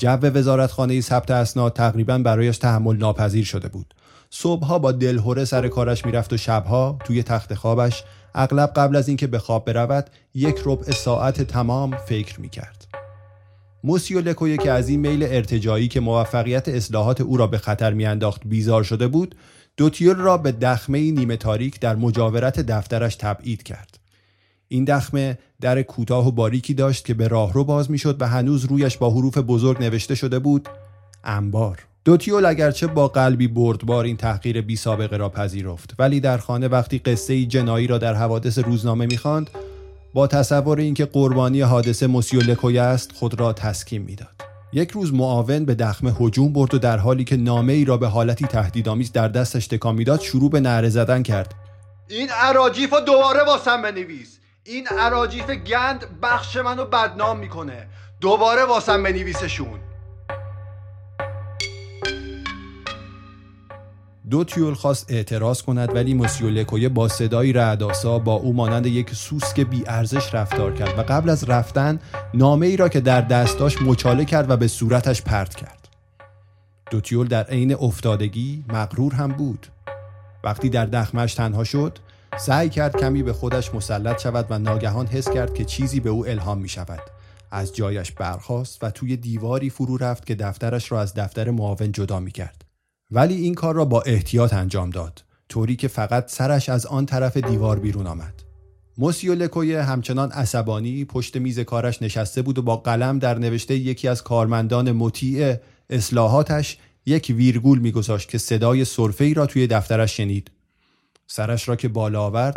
جو 0.00 0.08
وزارتخانه 0.08 1.00
ثبت 1.00 1.30
اسناد 1.30 1.72
تقریبا 1.72 2.18
برایش 2.18 2.58
تحمل 2.58 2.96
ناپذیر 2.96 3.44
شده 3.44 3.68
بود. 3.68 3.94
صبحها 4.30 4.78
با 4.78 4.92
دلهوره 4.92 5.44
سر 5.44 5.68
کارش 5.68 6.06
می‌رفت 6.06 6.32
و 6.32 6.36
شبها 6.36 6.98
توی 7.04 7.22
تخت 7.22 7.54
خوابش 7.54 8.04
اغلب 8.34 8.72
قبل 8.76 8.96
از 8.96 9.08
اینکه 9.08 9.26
به 9.26 9.38
خواب 9.38 9.64
برود 9.64 10.10
یک 10.34 10.56
ربع 10.64 10.90
ساعت 10.90 11.42
تمام 11.42 11.96
فکر 11.96 12.40
می‌کرد. 12.40 12.86
موسیو 13.84 14.20
لکویه 14.20 14.56
که 14.56 14.70
از 14.70 14.88
این 14.88 15.00
میل 15.00 15.22
ارتجایی 15.22 15.88
که 15.88 16.00
موفقیت 16.00 16.68
اصلاحات 16.68 17.20
او 17.20 17.36
را 17.36 17.46
به 17.46 17.58
خطر 17.58 17.92
میانداخت 17.92 18.40
بیزار 18.44 18.82
شده 18.82 19.08
بود 19.08 19.34
دوتیول 19.76 20.16
را 20.16 20.36
به 20.36 20.52
دخمه 20.52 20.98
نیمه 21.10 21.36
تاریک 21.36 21.80
در 21.80 21.96
مجاورت 21.96 22.60
دفترش 22.60 23.16
تبعید 23.16 23.62
کرد. 23.62 23.89
این 24.72 24.84
دخمه 24.84 25.38
در 25.60 25.82
کوتاه 25.82 26.28
و 26.28 26.30
باریکی 26.30 26.74
داشت 26.74 27.04
که 27.04 27.14
به 27.14 27.28
راهرو 27.28 27.64
باز 27.64 27.90
می‌شد 27.90 28.22
و 28.22 28.28
هنوز 28.28 28.64
رویش 28.64 28.96
با 28.96 29.10
حروف 29.10 29.38
بزرگ 29.38 29.82
نوشته 29.82 30.14
شده 30.14 30.38
بود 30.38 30.68
انبار. 31.24 31.78
دوتیول 32.04 32.44
اگرچه 32.44 32.86
با 32.86 33.08
قلبی 33.08 33.48
بردبار 33.48 34.04
این 34.04 34.16
تحقیر 34.16 34.60
بی 34.60 34.76
سابقه 34.76 35.16
را 35.16 35.28
پذیرفت 35.28 35.94
ولی 35.98 36.20
در 36.20 36.38
خانه 36.38 36.68
وقتی 36.68 36.98
قصه 36.98 37.44
جنایی 37.44 37.86
را 37.86 37.98
در 37.98 38.14
حوادث 38.14 38.58
روزنامه 38.58 39.06
می‌خواند 39.06 39.50
با 40.14 40.26
تصور 40.26 40.78
اینکه 40.78 41.04
قربانی 41.04 41.60
حادثه 41.60 42.06
موسیو 42.06 42.40
لکوی 42.40 42.78
است 42.78 43.12
خود 43.12 43.40
را 43.40 43.52
تسکین 43.52 44.02
می‌داد. 44.02 44.42
یک 44.72 44.90
روز 44.90 45.14
معاون 45.14 45.64
به 45.64 45.74
دخمه 45.74 46.12
هجوم 46.20 46.52
برد 46.52 46.74
و 46.74 46.78
در 46.78 46.98
حالی 46.98 47.24
که 47.24 47.36
نامه 47.36 47.72
ای 47.72 47.84
را 47.84 47.96
به 47.96 48.06
حالتی 48.06 48.46
تهدیدآمیز 48.46 49.12
در 49.12 49.28
دستش 49.28 49.66
تکان 49.66 49.94
می‌داد 49.94 50.20
شروع 50.20 50.50
به 50.50 50.60
نعره 50.60 50.88
زدن 50.88 51.22
کرد. 51.22 51.54
این 52.08 52.28
اراجیف 52.32 52.94
دوباره 53.06 53.44
واسم 53.46 53.82
بنویس. 53.82 54.39
این 54.64 54.86
عراجیف 54.86 55.50
گند 55.50 56.20
بخش 56.22 56.56
منو 56.56 56.84
بدنام 56.84 57.38
می‌کنه. 57.38 57.86
دوباره 58.20 58.64
واسم 58.64 59.02
بنویسشون. 59.02 59.80
دو 64.30 64.44
تیول 64.44 64.74
خواست 64.74 65.12
اعتراض 65.12 65.62
کند 65.62 65.94
ولی 65.94 66.14
مسیو 66.14 66.50
لکویه 66.50 66.88
با 66.88 67.08
صدایی 67.08 67.52
رعداسا 67.52 68.18
با 68.18 68.32
او 68.32 68.52
مانند 68.52 68.86
یک 68.86 69.14
سوسک 69.14 69.60
بی 69.60 69.84
ارزش 69.86 70.34
رفتار 70.34 70.72
کرد 70.72 70.98
و 70.98 71.02
قبل 71.02 71.30
از 71.30 71.50
رفتن 71.50 71.98
نامه 72.34 72.66
ای 72.66 72.76
را 72.76 72.88
که 72.88 73.00
در 73.00 73.20
دست 73.20 73.58
داشت 73.58 73.82
مچاله 73.82 74.24
کرد 74.24 74.50
و 74.50 74.56
به 74.56 74.68
صورتش 74.68 75.22
پرت 75.22 75.54
کرد. 75.54 75.88
دوتیول 76.90 77.28
در 77.28 77.44
عین 77.44 77.74
افتادگی 77.74 78.64
مغرور 78.68 79.14
هم 79.14 79.32
بود. 79.32 79.66
وقتی 80.44 80.68
در 80.68 80.86
دخمش 80.86 81.34
تنها 81.34 81.64
شد 81.64 81.98
سعی 82.40 82.68
کرد 82.68 82.96
کمی 82.96 83.22
به 83.22 83.32
خودش 83.32 83.74
مسلط 83.74 84.22
شود 84.22 84.46
و 84.50 84.58
ناگهان 84.58 85.06
حس 85.06 85.30
کرد 85.30 85.54
که 85.54 85.64
چیزی 85.64 86.00
به 86.00 86.10
او 86.10 86.26
الهام 86.26 86.58
می 86.58 86.68
شود. 86.68 87.00
از 87.50 87.74
جایش 87.76 88.12
برخاست 88.12 88.84
و 88.84 88.90
توی 88.90 89.16
دیواری 89.16 89.70
فرو 89.70 89.96
رفت 89.96 90.26
که 90.26 90.34
دفترش 90.34 90.92
را 90.92 91.00
از 91.00 91.14
دفتر 91.14 91.50
معاون 91.50 91.92
جدا 91.92 92.20
می 92.20 92.30
کرد. 92.30 92.64
ولی 93.10 93.34
این 93.34 93.54
کار 93.54 93.74
را 93.74 93.84
با 93.84 94.02
احتیاط 94.02 94.54
انجام 94.54 94.90
داد 94.90 95.24
طوری 95.48 95.76
که 95.76 95.88
فقط 95.88 96.30
سرش 96.30 96.68
از 96.68 96.86
آن 96.86 97.06
طرف 97.06 97.36
دیوار 97.36 97.78
بیرون 97.78 98.06
آمد. 98.06 98.34
موسیو 98.98 99.34
لکویه 99.34 99.82
همچنان 99.82 100.30
عصبانی 100.30 101.04
پشت 101.04 101.36
میز 101.36 101.60
کارش 101.60 102.02
نشسته 102.02 102.42
بود 102.42 102.58
و 102.58 102.62
با 102.62 102.76
قلم 102.76 103.18
در 103.18 103.38
نوشته 103.38 103.76
یکی 103.76 104.08
از 104.08 104.22
کارمندان 104.22 104.92
مطیع 104.92 105.56
اصلاحاتش 105.90 106.78
یک 107.06 107.34
ویرگول 107.36 107.78
میگذاشت 107.78 108.28
که 108.28 108.38
صدای 108.38 108.86
ای 109.20 109.34
را 109.34 109.46
توی 109.46 109.66
دفترش 109.66 110.16
شنید 110.16 110.50
سرش 111.32 111.68
را 111.68 111.76
که 111.76 111.88
بالا 111.88 112.22
آورد 112.22 112.56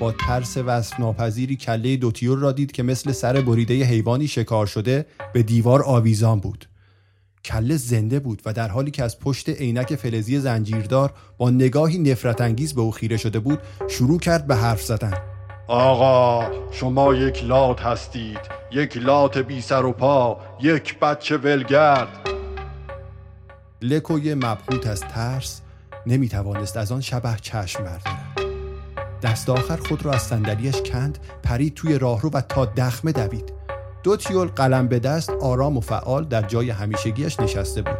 با 0.00 0.12
ترس 0.12 0.56
وصف 0.56 1.00
ناپذیری 1.00 1.56
کله 1.56 1.96
دوتیور 1.96 2.38
را 2.38 2.52
دید 2.52 2.72
که 2.72 2.82
مثل 2.82 3.12
سر 3.12 3.40
بریده 3.40 3.74
حیوانی 3.74 4.26
شکار 4.26 4.66
شده 4.66 5.06
به 5.32 5.42
دیوار 5.42 5.82
آویزان 5.82 6.40
بود. 6.40 6.68
کله 7.44 7.76
زنده 7.76 8.20
بود 8.20 8.42
و 8.46 8.52
در 8.52 8.68
حالی 8.68 8.90
که 8.90 9.02
از 9.02 9.18
پشت 9.18 9.48
عینک 9.48 9.94
فلزی 9.94 10.38
زنجیردار 10.38 11.12
با 11.38 11.50
نگاهی 11.50 11.98
نفرت 11.98 12.40
انگیز 12.40 12.74
به 12.74 12.80
او 12.80 12.90
خیره 12.90 13.16
شده 13.16 13.38
بود 13.38 13.58
شروع 13.88 14.18
کرد 14.18 14.46
به 14.46 14.56
حرف 14.56 14.82
زدن. 14.82 15.14
آقا 15.68 16.50
شما 16.72 17.14
یک 17.14 17.44
لات 17.44 17.80
هستید 17.80 18.40
یک 18.72 18.96
لات 18.96 19.38
بی 19.38 19.60
سر 19.60 19.84
و 19.84 19.92
پا 19.92 20.40
یک 20.60 20.98
بچه 20.98 21.36
ولگرد. 21.36 22.28
لکوی 23.82 24.34
مبهوت 24.34 24.86
از 24.86 25.00
ترس 25.00 25.60
نمی‌توانست 26.06 26.76
از 26.76 26.92
آن 26.92 27.00
شبه 27.00 27.36
چشم 27.42 27.84
بردارد. 27.84 28.40
دست 29.22 29.50
آخر 29.50 29.76
خود 29.76 30.04
را 30.04 30.12
از 30.12 30.22
صندلیاش 30.22 30.82
کند 30.82 31.18
پرید 31.42 31.74
توی 31.74 31.98
راهرو 31.98 32.30
و 32.30 32.40
تا 32.40 32.64
دخمه 32.64 33.12
دوید. 33.12 33.52
دو 34.02 34.16
تیول 34.16 34.48
قلم 34.48 34.88
به 34.88 34.98
دست 34.98 35.30
آرام 35.30 35.76
و 35.76 35.80
فعال 35.80 36.24
در 36.24 36.42
جای 36.42 36.70
همیشگیش 36.70 37.40
نشسته 37.40 37.82
بود. 37.82 37.98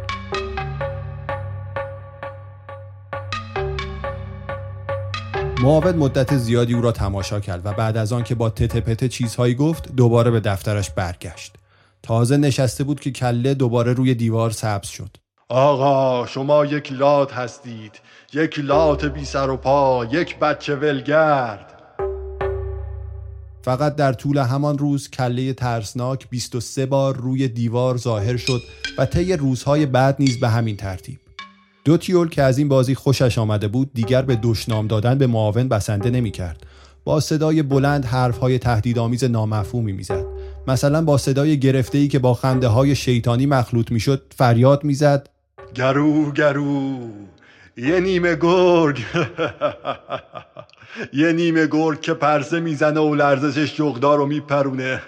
معاون 5.61 5.95
مدت 5.95 6.37
زیادی 6.37 6.73
او 6.73 6.81
را 6.81 6.91
تماشا 6.91 7.39
کرد 7.39 7.65
و 7.65 7.73
بعد 7.73 7.97
از 7.97 8.13
آن 8.13 8.23
که 8.23 8.35
با 8.35 8.49
تته 8.49 8.81
پته 8.81 9.07
چیزهایی 9.07 9.55
گفت 9.55 9.95
دوباره 9.95 10.31
به 10.31 10.39
دفترش 10.39 10.89
برگشت. 10.89 11.55
تازه 12.03 12.37
نشسته 12.37 12.83
بود 12.83 12.99
که 12.99 13.11
کله 13.11 13.53
دوباره 13.53 13.93
روی 13.93 14.15
دیوار 14.15 14.51
سبز 14.51 14.87
شد. 14.87 15.17
آقا 15.49 16.25
شما 16.25 16.65
یک 16.65 16.91
لات 16.91 17.33
هستید 17.33 17.91
یک 18.33 18.59
لات 18.59 19.05
بی 19.05 19.25
سر 19.25 19.49
و 19.49 19.57
پا 19.57 20.05
یک 20.11 20.39
بچه 20.39 20.75
ولگرد. 20.75 21.81
فقط 23.61 23.95
در 23.95 24.13
طول 24.13 24.37
همان 24.37 24.77
روز 24.77 25.09
کله 25.09 25.53
ترسناک 25.53 26.29
23 26.29 26.85
بار 26.85 27.17
روی 27.17 27.47
دیوار 27.47 27.97
ظاهر 27.97 28.37
شد 28.37 28.61
و 28.97 29.05
طی 29.05 29.33
روزهای 29.33 29.85
بعد 29.85 30.15
نیز 30.19 30.39
به 30.39 30.49
همین 30.49 30.77
ترتیب. 30.77 31.19
دو 31.85 31.97
تیول 31.97 32.29
که 32.29 32.43
از 32.43 32.57
این 32.57 32.67
بازی 32.67 32.95
خوشش 32.95 33.37
آمده 33.37 33.67
بود 33.67 33.89
دیگر 33.93 34.21
به 34.21 34.35
دشنام 34.35 34.87
دادن 34.87 35.17
به 35.17 35.27
معاون 35.27 35.67
بسنده 35.67 36.09
نمی 36.09 36.31
کرد. 36.31 36.65
با 37.03 37.19
صدای 37.19 37.63
بلند 37.63 38.05
حرفهای 38.05 38.59
تهدیدآمیز 38.59 39.23
نامفهومی 39.23 39.91
می‌زد. 39.91 40.25
مثلا 40.67 41.01
با 41.01 41.17
صدای 41.17 41.59
گرفته 41.59 41.97
ای 41.97 42.07
که 42.07 42.19
با 42.19 42.33
خنده 42.33 42.67
های 42.67 42.95
شیطانی 42.95 43.45
مخلوط 43.45 43.91
می‌شد 43.91 44.23
فریاد 44.35 44.83
می‌زد. 44.83 45.34
گرو 45.75 46.31
گرو. 46.31 46.99
یه 47.77 47.99
نیمه 47.99 48.35
گرگ. 48.35 48.99
یه 51.13 51.33
نیمه 51.33 51.67
گرگ 51.67 52.01
که 52.01 52.13
پرسه 52.13 52.59
می‌زنه 52.59 52.99
و 52.99 53.15
لرزشش 53.15 53.75
جغدار 53.75 54.17
رو 54.17 54.25
میپرونه. 54.25 55.01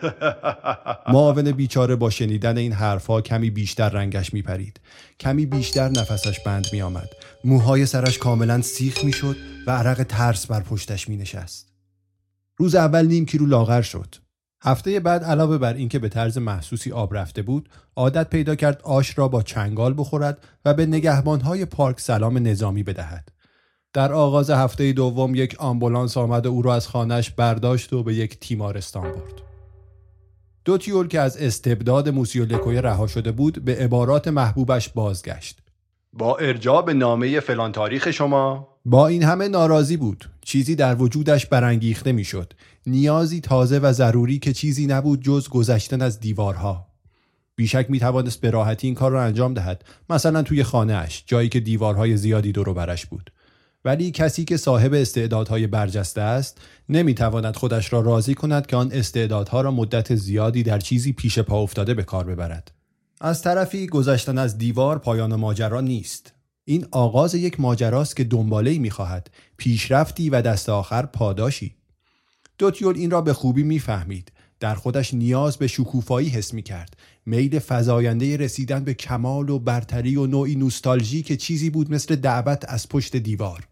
معاون 1.14 1.52
بیچاره 1.52 1.96
با 1.96 2.10
شنیدن 2.10 2.58
این 2.58 2.72
حرفها 2.72 3.22
کمی 3.22 3.50
بیشتر 3.50 3.90
رنگش 3.90 4.34
میپرید. 4.34 4.80
کمی 5.20 5.46
بیشتر 5.46 5.90
نفسش 5.90 6.40
بند 6.40 6.66
میآمد. 6.74 7.10
موهای 7.44 7.86
سرش 7.86 8.18
کاملا 8.18 8.62
سیخ 8.62 9.04
می‌شد 9.04 9.36
و 9.68 9.72
عرق 9.72 10.04
ترس 10.04 10.46
بر 10.46 10.62
پشتش 10.62 11.10
مینشست. 11.10 11.74
روز 12.58 12.76
اول 12.76 13.06
نیم 13.06 13.26
کیلو 13.26 13.46
لاغر 13.46 13.82
شد. 13.82 14.16
هفته 14.62 15.00
بعد 15.00 15.24
علاوه 15.24 15.58
بر 15.58 15.74
اینکه 15.74 16.00
به 16.00 16.10
طرز 16.10 16.38
محسوسی 16.38 16.92
آب 16.92 17.16
رفته 17.16 17.42
بود 17.42 17.70
عادت 17.96 18.30
پیدا 18.30 18.56
کرد 18.56 18.82
آش 18.84 19.18
را 19.18 19.28
با 19.28 19.42
چنگال 19.42 19.94
بخورد 19.98 20.38
و 20.66 20.74
به 20.74 20.86
نگهبانهای 20.86 21.66
پارک 21.66 22.00
سلام 22.00 22.48
نظامی 22.48 22.84
بدهد. 22.84 23.30
در 23.94 24.14
آغاز 24.14 24.50
هفته 24.50 24.94
دوم 24.94 25.36
یک 25.36 25.56
آمبولانس 25.60 26.18
آمد 26.18 26.46
و 26.46 26.50
او 26.50 26.62
را 26.62 26.76
از 26.76 26.88
خانهش 26.88 27.30
برداشت 27.30 27.94
و 27.94 28.04
به 28.04 28.16
یک 28.16 28.40
تیمارستان 28.40 29.04
برد. 29.04 29.42
دو 30.66 30.78
تیول 30.78 31.08
که 31.08 31.20
از 31.20 31.38
استبداد 31.38 32.10
موسیو 32.10 32.46
رها 32.82 33.08
شده 33.08 33.32
بود 33.32 33.66
به 33.66 33.76
عبارات 33.76 34.28
محبوبش 34.28 34.90
بازگشت. 34.90 35.60
با 36.14 36.38
ارجاع 36.38 36.94
نامه 36.94 37.40
فلان 37.40 37.72
تاریخ 37.72 38.12
شما؟ 38.12 38.68
با 38.86 39.08
این 39.08 39.24
همه 39.24 39.48
ناراضی 39.48 39.98
بود. 39.98 40.30
چیزی 40.42 40.76
در 40.76 40.96
وجودش 40.96 41.46
برانگیخته 41.46 42.12
می‌شد. 42.12 42.54
نیازی 42.88 43.42
تازه 43.42 43.80
و 43.80 43.94
ضروری 43.94 44.40
که 44.40 44.54
چیزی 44.54 44.88
نبود 44.88 45.22
جز 45.22 45.50
گذشتن 45.50 46.02
از 46.02 46.20
دیوارها. 46.20 46.88
بیشک 47.56 47.86
می 47.90 48.00
توانست 48.00 48.42
به 48.42 48.50
راحتی 48.50 48.88
این 48.88 48.96
کار 48.96 49.12
را 49.12 49.24
انجام 49.24 49.54
دهد 49.54 49.86
مثلا 50.10 50.44
توی 50.44 50.64
خانهاش 50.64 51.24
جایی 51.26 51.50
که 51.50 51.60
دیوارهای 51.60 52.18
زیادی 52.18 52.52
دور 52.52 52.74
برش 52.74 53.06
بود. 53.06 53.32
ولی 53.86 54.12
کسی 54.12 54.46
که 54.46 54.58
صاحب 54.58 54.94
استعدادهای 54.94 55.68
برجسته 55.68 56.22
است 56.22 56.62
نمی‌تواند 56.90 57.56
خودش 57.56 57.94
را 57.94 58.02
راضی 58.02 58.34
کند 58.34 58.66
که 58.68 58.76
آن 58.76 58.92
استعدادها 58.92 59.62
را 59.62 59.72
مدت 59.72 60.16
زیادی 60.16 60.64
در 60.64 60.80
چیزی 60.80 61.14
پیش 61.14 61.40
پا 61.40 61.62
افتاده 61.62 61.94
به 61.94 62.04
کار 62.04 62.24
ببرد. 62.24 62.72
از 63.22 63.42
طرفی 63.42 63.88
گذشتن 63.88 64.38
از 64.38 64.58
دیوار 64.58 65.00
پایان 65.00 65.36
ماجرا 65.36 65.82
نیست. 65.82 66.34
این 66.66 66.86
آغاز 66.92 67.36
یک 67.36 67.60
ماجراست 67.60 68.16
که 68.16 68.24
دنباله 68.24 68.78
می‌خواهد 68.78 69.30
پیشرفتی 69.58 70.30
و 70.30 70.42
دست 70.42 70.70
آخر 70.70 71.06
پاداشی. 71.06 71.76
دوتیول 72.58 72.98
این 72.98 73.12
را 73.12 73.22
به 73.22 73.34
خوبی 73.34 73.64
می‌فهمید. 73.64 74.32
در 74.60 74.76
خودش 74.76 75.14
نیاز 75.14 75.58
به 75.58 75.68
شکوفایی 75.68 76.30
حس 76.30 76.54
می 76.54 76.62
کرد 76.62 76.98
میل 77.26 77.60
فزاینده 77.60 78.38
رسیدن 78.38 78.84
به 78.84 78.94
کمال 78.94 79.50
و 79.50 79.60
برتری 79.60 80.16
و 80.16 80.28
نوعی 80.28 80.56
نوستالژی 80.56 81.22
که 81.22 81.38
چیزی 81.38 81.70
بود 81.70 81.94
مثل 81.94 82.16
دعوت 82.16 82.66
از 82.68 82.90
پشت 82.90 83.16
دیوار. 83.16 83.68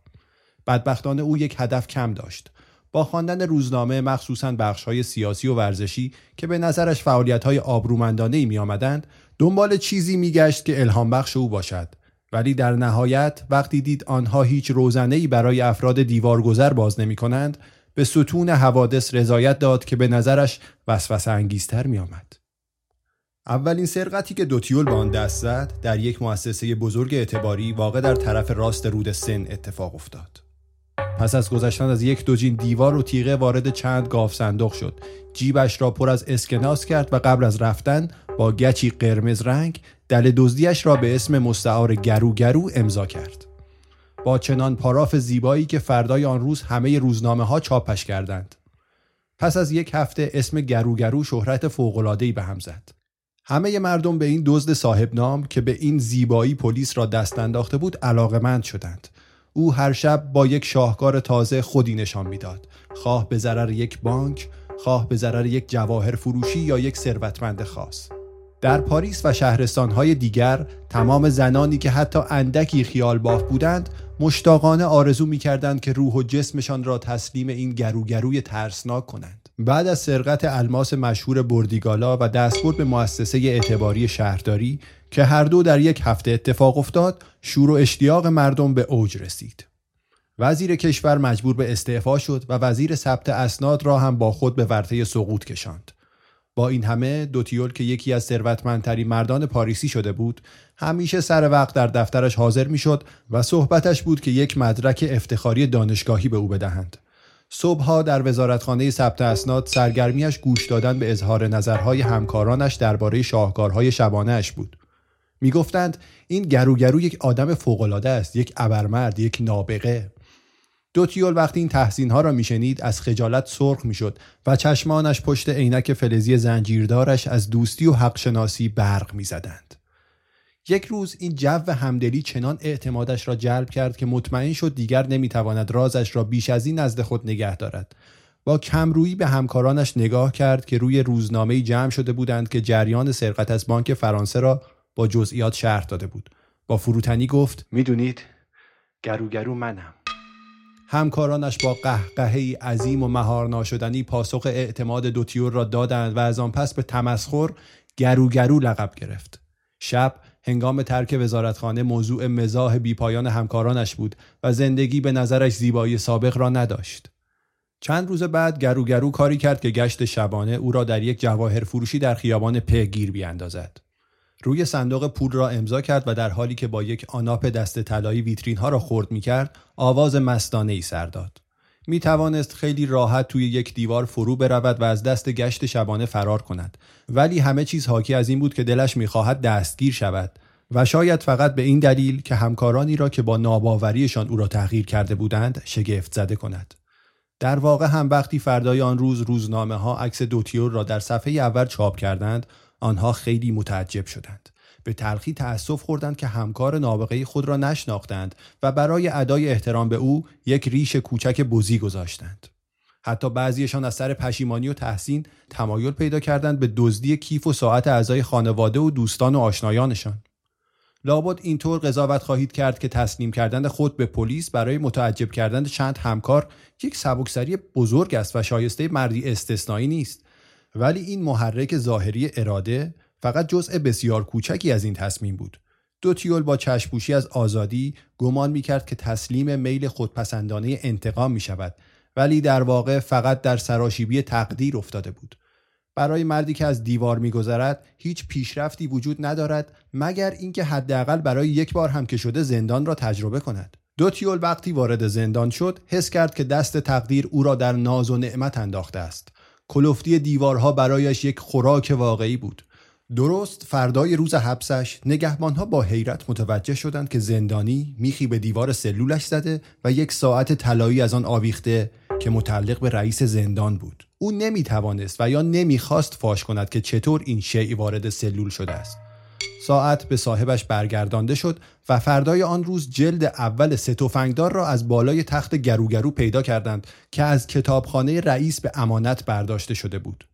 بدبختانه 0.68 1.22
او 1.22 1.38
یک 1.38 1.56
هدف 1.60 1.88
کم 1.88 2.14
داشت. 2.14 2.52
با 2.92 3.04
خواندن 3.04 3.42
روزنامه 3.42 4.02
مخصوصا 4.02 4.52
بخشهای 4.52 5.04
سیاسی 5.04 5.48
و 5.48 5.56
ورزشی 5.56 6.14
که 6.38 6.48
به 6.48 6.58
نظرش 6.58 7.04
فعالیت‌های 7.04 7.60
آبرومندانه 7.60 8.38
ای 8.38 8.46
می 8.46 8.58
آمدند 8.58 9.08
دنبال 9.40 9.78
چیزی 9.78 10.18
میگشت 10.18 10.66
که 10.66 10.82
الهام 10.82 11.10
بخش 11.10 11.38
او 11.38 11.50
باشد. 11.50 11.88
ولی 12.32 12.54
در 12.54 12.76
نهایت 12.76 13.44
وقتی 13.50 13.82
دید 13.82 14.04
آنها 14.04 14.44
هیچ 14.44 14.72
روزنه 14.72 15.16
ای 15.16 15.28
برای 15.28 15.62
افراد 15.62 16.02
دیوارگذر 16.02 16.74
باز 16.74 17.00
نمی 17.00 17.16
کنند 17.16 17.58
به 17.96 18.04
ستون 18.04 18.50
حوادث 18.50 19.14
رضایت 19.14 19.60
داد 19.60 19.86
که 19.86 19.96
به 19.96 20.08
نظرش 20.08 20.60
وسوسه 20.88 21.32
انگیزتر 21.32 21.88
می 21.88 21.98
آمد. 21.98 22.34
اولین 23.48 23.86
سرقتی 23.86 24.34
که 24.34 24.46
دوتیول 24.46 24.86
به 24.86 24.92
آن 24.92 25.10
دست 25.10 25.42
زد 25.42 25.74
در 25.82 26.00
یک 26.00 26.22
مؤسسه 26.22 26.76
بزرگ 26.76 27.14
اعتباری 27.14 27.72
واقع 27.72 28.02
در 28.02 28.16
طرف 28.16 28.52
راست 28.52 28.86
رود 28.86 29.12
سن 29.12 29.42
اتفاق 29.42 29.96
افتاد. 29.96 30.42
پس 31.20 31.36
از 31.36 31.50
گذشتن 31.50 31.86
از 31.86 32.02
یک 32.02 32.26
دوجین 32.26 32.56
دیوار 32.56 32.96
و 32.96 33.02
تیغه 33.02 33.36
وارد 33.36 33.70
چند 33.70 34.08
گاف 34.08 34.36
صندوق 34.36 34.74
شد 34.74 35.00
جیبش 35.34 35.82
را 35.82 35.92
پر 35.92 36.10
از 36.10 36.24
اسکناس 36.28 36.86
کرد 36.86 37.14
و 37.14 37.20
قبل 37.20 37.44
از 37.44 37.62
رفتن 37.62 38.08
با 38.38 38.52
گچی 38.52 38.90
قرمز 38.90 39.42
رنگ 39.42 39.82
دل 40.10 40.32
دزدیش 40.32 40.86
را 40.86 40.96
به 40.96 41.16
اسم 41.16 41.40
مستعار 41.40 41.96
گرو 41.96 42.34
گرو 42.34 42.72
امضا 42.76 43.06
کرد 43.06 43.46
با 44.26 44.38
چنان 44.38 44.76
پاراف 44.76 45.16
زیبایی 45.16 45.66
که 45.66 45.80
فردای 45.80 46.26
آن 46.26 46.40
روز 46.40 46.62
همه 46.62 47.00
روزنامه 47.00 47.44
ها 47.44 47.60
چاپش 47.60 48.06
کردند. 48.06 48.56
پس 49.40 49.58
از 49.58 49.72
یک 49.72 49.92
هفته 49.94 50.32
اسم 50.34 50.62
گروگرو 50.62 51.24
شهرت 51.24 51.68
فوق‌العاده‌ای 51.68 52.32
به 52.32 52.44
هم 52.44 52.60
زد. 52.60 52.90
همه 53.44 53.80
مردم 53.80 54.18
به 54.18 54.26
این 54.26 54.44
دزد 54.46 54.74
صاحب 54.74 55.16
نام 55.16 55.44
که 55.44 55.62
به 55.62 55.78
این 55.80 55.98
زیبایی 55.98 56.56
پلیس 56.56 56.98
را 56.98 57.06
دست 57.06 57.40
انداخته 57.40 57.78
بود 57.78 57.98
علاقمند 57.98 58.64
شدند. 58.64 59.08
او 59.54 59.74
هر 59.74 59.94
شب 59.94 60.32
با 60.34 60.48
یک 60.48 60.66
شاهکار 60.66 61.20
تازه 61.20 61.62
خودی 61.62 61.96
نشان 61.96 62.28
می‌داد. 62.28 62.68
خواه 62.96 63.30
به 63.30 63.38
ضرر 63.38 63.72
یک 63.72 64.00
بانک 64.02 64.50
خواه 64.84 65.10
به 65.10 65.16
ضرر 65.16 65.46
یک 65.46 65.70
جواهر 65.70 66.16
فروشی 66.16 66.60
یا 66.60 66.80
یک 66.80 66.98
ثروتمند 66.98 67.64
خاص. 67.64 68.10
در 68.62 68.82
پاریس 68.82 69.26
و 69.26 69.34
شهرستانهای 69.34 70.16
دیگر 70.16 70.66
تمام 70.90 71.30
زنانی 71.30 71.78
که 71.78 71.90
حتی 71.92 72.20
اندکی 72.30 72.84
خیال 72.84 73.18
باف 73.18 73.44
بودند 73.44 73.90
مشتاقانه 74.20 74.84
آرزو 74.84 75.26
می 75.26 75.38
کردند 75.38 75.80
که 75.80 75.94
روح 75.94 76.14
و 76.14 76.24
جسمشان 76.24 76.84
را 76.84 76.98
تسلیم 76.98 77.48
این 77.48 77.72
گروگروی 77.72 78.42
ترسناک 78.42 79.06
کنند. 79.06 79.50
بعد 79.60 79.88
از 79.88 80.00
سرقت 80.00 80.44
الماس 80.44 80.94
مشهور 80.94 81.42
بردیگالا 81.42 82.18
و 82.18 82.28
دستبرد 82.28 82.78
به 82.78 82.84
مؤسسه 82.84 83.38
اعتباری 83.38 84.08
شهرداری 84.08 84.80
که 85.12 85.24
هر 85.24 85.44
دو 85.44 85.64
در 85.64 85.80
یک 85.80 86.02
هفته 86.04 86.32
اتفاق 86.32 86.78
افتاد 86.78 87.24
شور 87.42 87.72
و 87.72 87.74
اشتیاق 87.74 88.28
مردم 88.28 88.74
به 88.74 88.82
اوج 88.82 89.18
رسید. 89.18 89.66
وزیر 90.40 90.76
کشور 90.76 91.18
مجبور 91.18 91.56
به 91.56 91.72
استعفا 91.72 92.18
شد 92.18 92.46
و 92.50 92.54
وزیر 92.54 92.96
ثبت 92.96 93.30
اسناد 93.30 93.86
را 93.86 94.00
هم 94.00 94.18
با 94.18 94.32
خود 94.32 94.56
به 94.56 94.66
ورطه 94.66 95.04
سقوط 95.04 95.46
کشاند. 95.46 95.92
با 96.56 96.70
این 96.70 96.84
همه 96.84 97.26
دوتیول 97.26 97.74
که 97.74 97.84
یکی 97.84 98.14
از 98.14 98.24
ثروتمندترین 98.24 99.08
مردان 99.08 99.46
پاریسی 99.46 99.88
شده 99.88 100.12
بود 100.12 100.42
همیشه 100.78 101.22
سر 101.22 101.50
وقت 101.50 101.76
در 101.76 101.88
دفترش 101.88 102.36
حاضر 102.36 102.68
می‌شد 102.68 103.04
و 103.32 103.42
صحبتش 103.42 104.02
بود 104.02 104.22
که 104.22 104.32
یک 104.32 104.58
مدرک 104.58 105.06
افتخاری 105.12 105.68
دانشگاهی 105.68 106.30
به 106.30 106.38
او 106.38 106.48
بدهند. 106.48 106.98
صبحها 107.50 108.02
در 108.02 108.28
وزارتخانه 108.28 108.90
ثبت 108.90 109.22
اسناد 109.22 109.68
سرگرمیش 109.68 110.38
گوش 110.40 110.66
دادن 110.66 111.00
به 111.00 111.12
اظهار 111.12 111.48
نظرهای 111.48 112.02
همکارانش 112.02 112.76
درباره 112.76 113.22
شاهکارهای 113.22 113.92
شبانهاش 113.92 114.52
بود. 114.52 114.78
می‌گفتند 115.42 115.98
این 116.28 116.44
گروگرو 116.44 117.02
یک 117.02 117.18
آدم 117.20 117.54
فوقالعاده 117.54 118.10
است 118.10 118.36
یک 118.36 118.54
ابرمرد 118.58 119.20
یک 119.20 119.38
نابغه. 119.42 120.12
دوتیول 120.96 121.36
وقتی 121.36 121.60
این 121.60 121.70
تحسین 121.70 122.12
ها 122.12 122.22
را 122.22 122.32
میشنید 122.32 122.82
از 122.82 123.02
خجالت 123.02 123.48
سرخ 123.48 123.86
می‌شد 123.86 124.20
و 124.46 124.56
چشمانش 124.56 125.22
پشت 125.22 125.50
عینک 125.50 125.94
فلزی 125.94 126.38
زنجیردارش 126.38 127.28
از 127.28 127.50
دوستی 127.50 127.88
و 127.88 127.94
حق 127.94 128.18
شناسی 128.18 128.70
برق 128.70 129.14
می‌زدند. 129.14 129.76
یک 130.70 130.86
روز 130.86 131.16
این 131.20 131.36
جو 131.36 131.72
همدلی 131.72 132.22
چنان 132.22 132.58
اعتمادش 132.62 133.28
را 133.28 133.36
جلب 133.36 133.70
کرد 133.70 133.98
که 133.98 134.06
مطمئن 134.06 134.54
شد 134.54 134.76
دیگر 134.76 135.08
نمی‌تواند 135.08 135.72
رازش 135.72 136.16
را 136.16 136.24
بیش 136.24 136.50
از 136.50 136.66
این 136.66 136.80
نزد 136.80 137.02
خود 137.02 137.22
نگه 137.26 137.56
دارد. 137.56 137.96
با 138.44 138.58
کمرویی 138.58 139.16
به 139.16 139.28
همکارانش 139.28 139.98
نگاه 139.98 140.32
کرد 140.32 140.66
که 140.66 140.78
روی 140.78 141.04
روزنامه 141.04 141.62
جمع 141.62 141.90
شده 141.90 142.14
بودند 142.14 142.50
که 142.50 142.62
جریان 142.62 143.12
سرقت 143.12 143.52
از 143.52 143.68
بانک 143.68 143.94
فرانسه 143.94 144.40
را 144.40 144.62
با 144.96 145.08
جزئیات 145.08 145.54
شرح 145.54 145.86
داده 145.86 146.08
بود. 146.08 146.30
با 146.68 146.78
فروتنی 146.78 147.28
گفت 147.28 147.66
می‌دونید 147.72 148.22
گروگرو 149.04 149.56
منم 149.56 149.94
همکارانش 150.88 151.58
با 151.64 151.74
قهقهی 151.74 152.54
عظیم 152.54 153.04
و 153.04 153.08
مهار 153.08 153.48
ناشدنی 153.48 154.04
پاسخ 154.04 154.46
اعتماد 154.46 155.06
دوتیور 155.06 155.54
را 155.54 155.64
دادند 155.64 156.18
و 156.18 156.20
از 156.20 156.40
آن 156.40 156.52
پس 156.52 156.74
به 156.74 156.84
تمسخر 156.84 157.50
گروگرو 157.98 158.60
لقب 158.60 158.92
گرفت. 158.96 159.42
شب 159.80 160.16
هنگام 160.44 160.84
ترک 160.84 161.18
وزارتخانه 161.20 161.84
موضوع 161.84 162.28
مزاح 162.28 162.78
بیپایان 162.78 163.28
همکارانش 163.28 163.96
بود 163.96 164.16
و 164.44 164.54
زندگی 164.54 165.02
به 165.02 165.12
نظرش 165.12 165.54
زیبایی 165.54 165.98
سابق 165.98 166.38
را 166.38 166.50
نداشت. 166.50 167.10
چند 167.80 168.08
روز 168.08 168.24
بعد 168.24 168.60
گروگرو 168.60 169.12
کاری 169.12 169.38
کرد 169.38 169.60
که 169.60 169.70
گشت 169.70 170.06
شبانه 170.06 170.52
او 170.52 170.72
را 170.72 170.84
در 170.84 171.04
یک 171.04 171.20
جواهر 171.20 171.64
فروشی 171.64 172.00
در 172.00 172.16
خیابان 172.16 172.60
پگیر 172.60 173.12
بیاندازد. 173.12 173.78
روی 174.46 174.66
صندوق 174.66 175.08
پول 175.08 175.32
را 175.32 175.50
امضا 175.50 175.82
کرد 175.82 176.04
و 176.08 176.14
در 176.14 176.30
حالی 176.30 176.56
که 176.56 176.68
با 176.68 176.84
یک 176.84 177.06
آناپ 177.08 177.46
دست 177.46 177.82
طلایی 177.82 178.22
ویترین 178.22 178.58
ها 178.58 178.70
را 178.70 178.80
خورد 178.80 179.12
می 179.12 179.22
کرد 179.22 179.56
آواز 179.76 180.16
مستانه 180.16 180.74
ای 180.74 180.82
سر 180.82 181.06
داد. 181.06 181.42
می 181.88 182.00
توانست 182.00 182.54
خیلی 182.54 182.86
راحت 182.86 183.28
توی 183.28 183.46
یک 183.46 183.74
دیوار 183.74 184.06
فرو 184.06 184.36
برود 184.36 184.82
و 184.82 184.84
از 184.84 185.04
دست 185.04 185.30
گشت 185.30 185.66
شبانه 185.66 186.06
فرار 186.06 186.42
کند 186.42 186.78
ولی 187.10 187.40
همه 187.40 187.66
چیز 187.66 187.88
حاکی 187.88 188.14
از 188.14 188.30
این 188.30 188.40
بود 188.40 188.54
که 188.54 188.64
دلش 188.64 188.98
می‌خواهد 188.98 189.42
دستگیر 189.42 189.94
شود 189.94 190.32
و 190.72 190.86
شاید 190.86 191.24
فقط 191.24 191.56
به 191.56 191.62
این 191.62 191.80
دلیل 191.80 192.22
که 192.22 192.36
همکارانی 192.36 192.96
را 192.96 193.10
که 193.10 193.22
با 193.22 193.38
ناباوریشان 193.38 194.30
او 194.30 194.38
را 194.38 194.48
تغییر 194.48 194.86
کرده 194.86 195.16
بودند 195.16 195.62
شگفت 195.66 196.14
زده 196.14 196.36
کند 196.36 196.74
در 197.40 197.60
واقع 197.60 197.86
هم 197.86 198.10
وقتی 198.10 198.40
فردای 198.40 198.82
آن 198.82 198.98
روز 198.98 199.22
روزنامه 199.22 199.76
ها 199.76 199.98
عکس 199.98 200.22
دوتیور 200.22 200.72
را 200.72 200.84
در 200.84 201.00
صفحه 201.00 201.34
اول 201.34 201.66
چاپ 201.66 201.98
کردند 201.98 202.46
آنها 202.86 203.12
خیلی 203.12 203.52
متعجب 203.52 204.06
شدند. 204.06 204.50
به 204.84 204.94
تلخی 204.94 205.34
تأسف 205.34 205.82
خوردند 205.82 206.18
که 206.18 206.28
همکار 206.28 206.80
نابغه 206.80 207.26
خود 207.26 207.46
را 207.46 207.58
نشناختند 207.58 208.36
و 208.64 208.72
برای 208.72 209.08
ادای 209.08 209.50
احترام 209.50 209.90
به 209.90 209.96
او 209.96 210.26
یک 210.46 210.68
ریش 210.68 210.96
کوچک 210.96 211.42
بزی 211.42 211.80
گذاشتند. 211.80 212.48
حتی 213.02 213.30
بعضیشان 213.30 213.86
از 213.86 213.96
سر 213.96 214.14
پشیمانی 214.14 214.68
و 214.68 214.74
تحسین 214.74 215.26
تمایل 215.50 215.92
پیدا 215.92 216.20
کردند 216.20 216.60
به 216.60 216.74
دزدی 216.78 217.18
کیف 217.18 217.48
و 217.48 217.54
ساعت 217.54 217.88
اعضای 217.88 218.24
خانواده 218.24 218.80
و 218.80 218.92
دوستان 218.92 219.36
و 219.36 219.40
آشنایانشان. 219.40 220.24
لابد 221.06 221.40
اینطور 221.42 221.80
قضاوت 221.80 222.24
خواهید 222.24 222.52
کرد 222.52 222.80
که 222.80 222.88
تسلیم 222.88 223.32
کردن 223.32 223.68
خود 223.68 223.98
به 223.98 224.06
پلیس 224.06 224.50
برای 224.50 224.78
متعجب 224.78 225.32
کردن 225.32 225.64
چند 225.64 225.98
همکار 225.98 226.48
یک 226.84 226.98
سبکسری 226.98 227.58
بزرگ 227.58 228.16
است 228.16 228.36
و 228.36 228.44
شایسته 228.44 228.88
مردی 228.88 229.30
استثنایی 229.30 229.88
نیست. 229.88 230.25
ولی 230.76 231.00
این 231.00 231.24
محرک 231.24 231.78
ظاهری 231.78 232.32
اراده 232.38 232.94
فقط 233.22 233.48
جزء 233.48 233.80
بسیار 233.80 234.24
کوچکی 234.24 234.72
از 234.72 234.84
این 234.84 234.94
تصمیم 234.94 235.36
بود. 235.36 235.60
دوتیول 236.02 236.44
با 236.44 236.58
چشپوشی 236.58 237.14
از 237.14 237.28
آزادی 237.28 237.94
گمان 238.18 238.52
می 238.52 238.62
کرد 238.62 238.86
که 238.86 238.96
تسلیم 238.96 239.60
میل 239.60 239.88
خودپسندانه 239.88 240.80
انتقام 240.84 241.32
می 241.32 241.40
شود 241.40 241.76
ولی 242.16 242.42
در 242.42 242.64
واقع 242.64 243.00
فقط 243.00 243.42
در 243.42 243.58
سراشیبی 243.58 244.22
تقدیر 244.22 244.78
افتاده 244.78 245.12
بود. 245.12 245.36
برای 245.96 246.24
مردی 246.24 246.54
که 246.54 246.66
از 246.66 246.84
دیوار 246.84 247.20
میگذرد 247.20 247.86
هیچ 247.98 248.28
پیشرفتی 248.28 248.88
وجود 248.88 249.26
ندارد 249.26 249.74
مگر 249.94 250.32
اینکه 250.32 250.64
حداقل 250.64 251.18
برای 251.18 251.50
یک 251.50 251.74
بار 251.74 251.90
هم 251.90 252.06
که 252.06 252.18
شده 252.18 252.44
زندان 252.44 252.86
را 252.86 252.96
تجربه 252.96 253.40
کند. 253.40 253.78
دوتیول 253.98 254.40
وقتی 254.42 254.72
وارد 254.72 255.08
زندان 255.08 255.50
شد 255.50 255.80
حس 255.86 256.10
کرد 256.10 256.36
که 256.36 256.44
دست 256.44 256.78
تقدیر 256.78 257.28
او 257.32 257.44
را 257.44 257.56
در 257.56 257.72
ناز 257.72 258.10
و 258.10 258.18
نعمت 258.18 258.58
انداخته 258.58 259.00
است. 259.00 259.35
کلفتی 259.68 260.20
دیوارها 260.20 260.72
برایش 260.72 261.26
یک 261.26 261.40
خوراک 261.40 261.94
واقعی 261.98 262.38
بود. 262.38 262.66
درست 263.16 263.64
فردای 263.64 264.16
روز 264.16 264.34
حبسش 264.34 265.00
نگهبانها 265.06 265.66
با 265.66 265.82
حیرت 265.82 266.30
متوجه 266.30 266.76
شدند 266.76 267.10
که 267.10 267.20
زندانی 267.20 267.96
میخی 268.00 268.28
به 268.28 268.40
دیوار 268.40 268.74
سلولش 268.74 269.26
زده 269.26 269.62
و 269.84 269.92
یک 269.92 270.12
ساعت 270.12 270.54
طلایی 270.54 271.02
از 271.02 271.14
آن 271.14 271.26
آویخته 271.26 271.92
که 272.20 272.30
متعلق 272.30 272.80
به 272.80 272.90
رئیس 272.90 273.24
زندان 273.24 273.78
بود. 273.78 274.08
او 274.18 274.32
نمی‌توانست 274.32 275.18
و 275.20 275.30
یا 275.30 275.42
نمی‌خواست 275.42 276.14
فاش 276.14 276.44
کند 276.44 276.70
که 276.70 276.82
چطور 276.82 277.22
این 277.26 277.40
شیعی 277.40 277.74
وارد 277.74 278.10
سلول 278.10 278.50
شده 278.50 278.72
است. 278.72 278.98
ساعت 279.68 280.04
به 280.04 280.18
صاحبش 280.18 280.64
برگردانده 280.64 281.36
شد 281.36 281.60
و 281.90 282.00
فردای 282.00 282.44
آن 282.44 282.64
روز 282.64 282.90
جلد 282.90 283.24
اول 283.24 283.76
ستوفنگدار 283.76 284.54
را 284.54 284.68
از 284.68 284.88
بالای 284.88 285.24
تخت 285.24 285.56
گروگرو 285.56 286.12
پیدا 286.12 286.42
کردند 286.42 286.88
که 287.12 287.24
از 287.24 287.48
کتابخانه 287.48 288.22
رئیس 288.22 288.62
به 288.62 288.72
امانت 288.74 289.26
برداشته 289.26 289.74
شده 289.74 290.00
بود. 290.00 290.28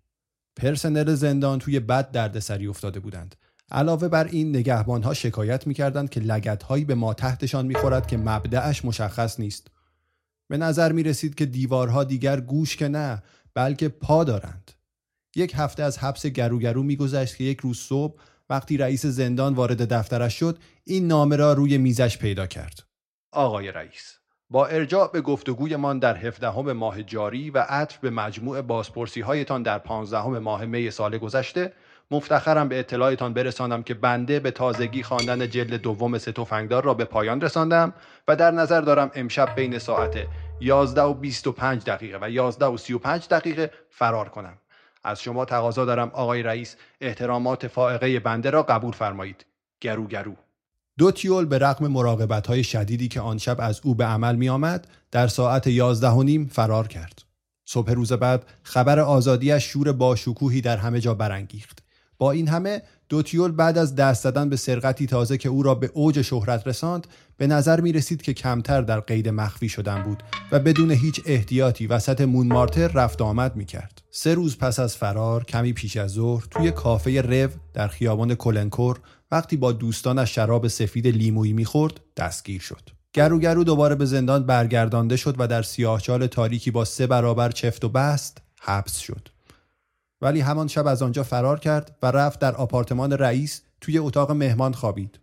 پرسنل 0.56 1.16
زندان 1.16 1.60
توی 1.60 1.80
بد 1.80 2.12
دردسری 2.12 2.68
افتاده 2.68 3.00
بودند. 3.00 3.36
علاوه 3.72 4.08
بر 4.08 4.24
این 4.24 4.50
نگهبانها 4.50 5.14
شکایت 5.14 5.68
می‌کردند 5.68 6.10
که 6.10 6.20
لگتهایی 6.20 6.86
به 6.86 6.96
ما 6.96 7.14
تحتشان 7.14 7.66
می‌خورد 7.66 8.08
که 8.08 8.18
مبدعش 8.18 8.86
مشخص 8.86 9.40
نیست. 9.40 9.68
به 10.50 10.58
نظر 10.58 10.92
می 10.92 11.04
رسید 11.04 11.36
که 11.36 11.46
دیوارها 11.46 12.04
دیگر 12.04 12.40
گوش 12.40 12.78
که 12.78 12.88
نه 12.88 13.24
بلکه 13.54 13.90
پا 13.90 14.24
دارند. 14.24 14.72
یک 15.36 15.54
هفته 15.56 15.84
از 15.84 15.98
حبس 15.98 16.26
گروگرو 16.26 16.84
میگذشت 16.84 17.38
که 17.38 17.44
یک 17.44 17.60
روز 17.60 17.78
صبح 17.78 18.22
وقتی 18.52 18.78
رئیس 18.78 19.06
زندان 19.06 19.54
وارد 19.54 19.94
دفترش 19.94 20.40
شد 20.40 20.58
این 20.84 21.08
نامه 21.08 21.36
را 21.36 21.54
روی 21.54 21.78
میزش 21.78 22.18
پیدا 22.18 22.48
کرد. 22.48 22.84
آقای 23.32 23.72
رئیس 23.72 24.18
با 24.50 24.68
ارجاع 24.68 25.12
به 25.12 25.22
گفتگویمان 25.22 26.00
در 26.00 26.18
هفدهم 26.18 26.72
ماه 26.72 27.04
جاری 27.04 27.50
و 27.50 27.66
عطف 27.70 27.98
به 27.98 28.10
مجموع 28.10 28.62
بازپرسی 28.62 29.22
هایتان 29.22 29.64
در 29.64 29.78
پانزدهم 29.78 30.40
ماه 30.40 30.66
می 30.66 30.92
سال 30.92 31.18
گذشته 31.18 31.74
مفتخرم 32.12 32.68
به 32.68 32.80
اطلاعتان 32.80 33.34
برسانم 33.34 33.84
که 33.84 33.94
بنده 33.94 34.40
به 34.40 34.52
تازگی 34.52 35.04
خواندن 35.04 35.50
جلد 35.50 35.74
دوم 35.74 36.18
ستوفنگدار 36.18 36.84
را 36.84 36.94
به 36.94 37.06
پایان 37.06 37.42
رساندم 37.42 37.94
و 38.28 38.36
در 38.36 38.52
نظر 38.52 38.82
دارم 38.82 39.12
امشب 39.16 39.56
بین 39.56 39.80
ساعت 39.80 40.28
11 40.62 41.02
و 41.02 41.14
25 41.14 41.84
دقیقه 41.84 42.20
و 42.22 42.30
11 42.30 42.66
و 42.66 42.78
35 42.78 43.28
دقیقه 43.28 43.72
فرار 43.90 44.30
کنم. 44.30 44.61
از 45.04 45.22
شما 45.22 45.46
تقاضا 45.46 45.86
دارم 45.86 46.12
آقای 46.14 46.44
رئیس 46.44 46.76
احترامات 47.02 47.68
فائقه 47.68 48.20
بنده 48.20 48.50
را 48.50 48.64
قبول 48.64 48.92
فرمایید 48.92 49.46
گرو 49.82 50.08
گرو 50.08 50.36
دوتیول 50.98 51.46
به 51.46 51.58
رغم 51.58 51.88
مراقبت 51.88 52.48
های 52.48 52.64
شدیدی 52.64 53.08
که 53.08 53.22
آن 53.22 53.38
شب 53.38 53.58
از 53.60 53.82
او 53.84 53.96
به 53.96 54.06
عمل 54.06 54.36
می 54.36 54.50
آمد 54.50 54.88
در 55.12 55.28
ساعت 55.28 55.68
یازده 55.68 56.10
و 56.10 56.24
نیم 56.24 56.48
فرار 56.48 56.88
کرد. 56.88 57.22
صبح 57.66 57.92
روز 57.92 58.14
بعد 58.14 58.46
خبر 58.64 59.00
آزادیش 59.00 59.64
شور 59.64 59.92
باشکوهی 59.92 60.62
در 60.62 60.78
همه 60.78 61.00
جا 61.00 61.14
برانگیخت. 61.14 61.80
با 62.18 62.32
این 62.32 62.48
همه 62.48 62.82
دوتیول 63.12 63.52
بعد 63.52 63.78
از 63.78 63.96
دست 63.96 64.24
زدن 64.24 64.50
به 64.50 64.56
سرقتی 64.56 65.08
تازه 65.08 65.38
که 65.38 65.50
او 65.50 65.64
را 65.64 65.76
به 65.76 65.92
اوج 65.94 66.22
شهرت 66.22 66.68
رساند 66.68 67.08
به 67.38 67.48
نظر 67.48 67.82
می 67.82 67.92
رسید 67.92 68.22
که 68.22 68.34
کمتر 68.34 68.82
در 68.82 69.00
قید 69.00 69.30
مخفی 69.30 69.70
شدن 69.70 70.04
بود 70.04 70.24
و 70.52 70.60
بدون 70.60 70.92
هیچ 70.92 71.22
احتیاطی 71.26 71.88
وسط 71.88 72.22
مونمارتر 72.22 72.88
رفت 72.88 73.22
آمد 73.22 73.56
می 73.56 73.66
کرد. 73.66 74.02
سه 74.12 74.34
روز 74.34 74.58
پس 74.58 74.80
از 74.80 74.98
فرار 74.98 75.44
کمی 75.44 75.74
پیش 75.74 75.98
از 75.98 76.12
ظهر 76.12 76.44
توی 76.52 76.72
کافه 76.72 77.22
رو 77.22 77.50
در 77.74 77.88
خیابان 77.88 78.36
کلنکور 78.36 79.00
وقتی 79.32 79.58
با 79.58 79.72
دوستانش 79.72 80.36
شراب 80.36 80.68
سفید 80.68 81.08
لیمویی 81.08 81.54
می‌خورد 81.54 82.00
دستگیر 82.18 82.62
شد. 82.62 82.90
گروگرو 83.14 83.64
دوباره 83.64 83.96
به 83.96 84.06
زندان 84.06 84.46
برگردانده 84.46 85.16
شد 85.16 85.36
و 85.38 85.48
در 85.48 85.62
سیاهچال 85.62 86.28
تاریکی 86.28 86.72
با 86.72 86.86
سه 86.86 87.08
برابر 87.08 87.50
چفت 87.52 87.86
و 87.86 87.90
بست 87.90 88.38
حبس 88.62 88.98
شد. 88.98 89.30
ولی 90.22 90.40
همان 90.40 90.68
شب 90.68 90.88
از 90.88 91.02
آنجا 91.02 91.24
فرار 91.24 91.60
کرد 91.60 91.98
و 92.02 92.12
رفت 92.12 92.40
در 92.40 92.56
آپارتمان 92.56 93.12
رئیس 93.12 93.62
توی 93.82 93.98
اتاق 93.98 94.32
مهمان 94.32 94.74
خوابید. 94.74 95.20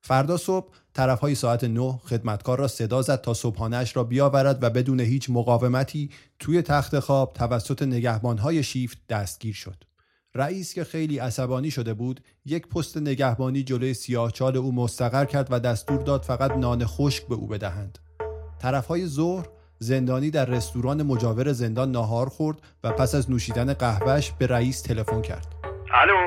فردا 0.00 0.36
صبح 0.36 0.68
طرفهای 0.94 1.34
ساعت 1.34 1.64
نه 1.64 2.00
خدمتکار 2.04 2.58
را 2.58 2.68
صدا 2.68 3.02
زد 3.02 3.20
تا 3.20 3.34
صبحانهاش 3.34 3.96
را 3.96 4.04
بیاورد 4.04 4.62
و 4.62 4.70
بدون 4.70 5.00
هیچ 5.00 5.30
مقاومتی 5.30 6.10
توی 6.38 6.62
تخت 6.62 6.98
خواب 6.98 7.32
توسط 7.32 7.82
نگهبانهای 7.82 8.62
شیفت 8.62 8.98
دستگیر 9.08 9.54
شد. 9.54 9.84
رئیس 10.34 10.74
که 10.74 10.84
خیلی 10.84 11.18
عصبانی 11.18 11.70
شده 11.70 11.94
بود 11.94 12.20
یک 12.44 12.68
پست 12.68 12.96
نگهبانی 12.96 13.62
جلوی 13.62 13.94
سیاهچال 13.94 14.56
او 14.56 14.74
مستقر 14.74 15.24
کرد 15.24 15.48
و 15.50 15.60
دستور 15.60 16.02
داد 16.02 16.22
فقط 16.22 16.50
نان 16.52 16.86
خشک 16.86 17.26
به 17.26 17.34
او 17.34 17.46
بدهند. 17.46 17.98
طرفهای 18.58 19.06
ظهر 19.06 19.46
زندانی 19.82 20.30
در 20.30 20.44
رستوران 20.44 21.02
مجاور 21.02 21.52
زندان 21.52 21.90
ناهار 21.90 22.26
خورد 22.26 22.58
و 22.84 22.92
پس 22.92 23.14
از 23.14 23.30
نوشیدن 23.30 23.74
قهوهش 23.74 24.32
به 24.38 24.46
رئیس 24.46 24.82
تلفن 24.82 25.22
کرد. 25.22 25.46
الو 25.94 26.18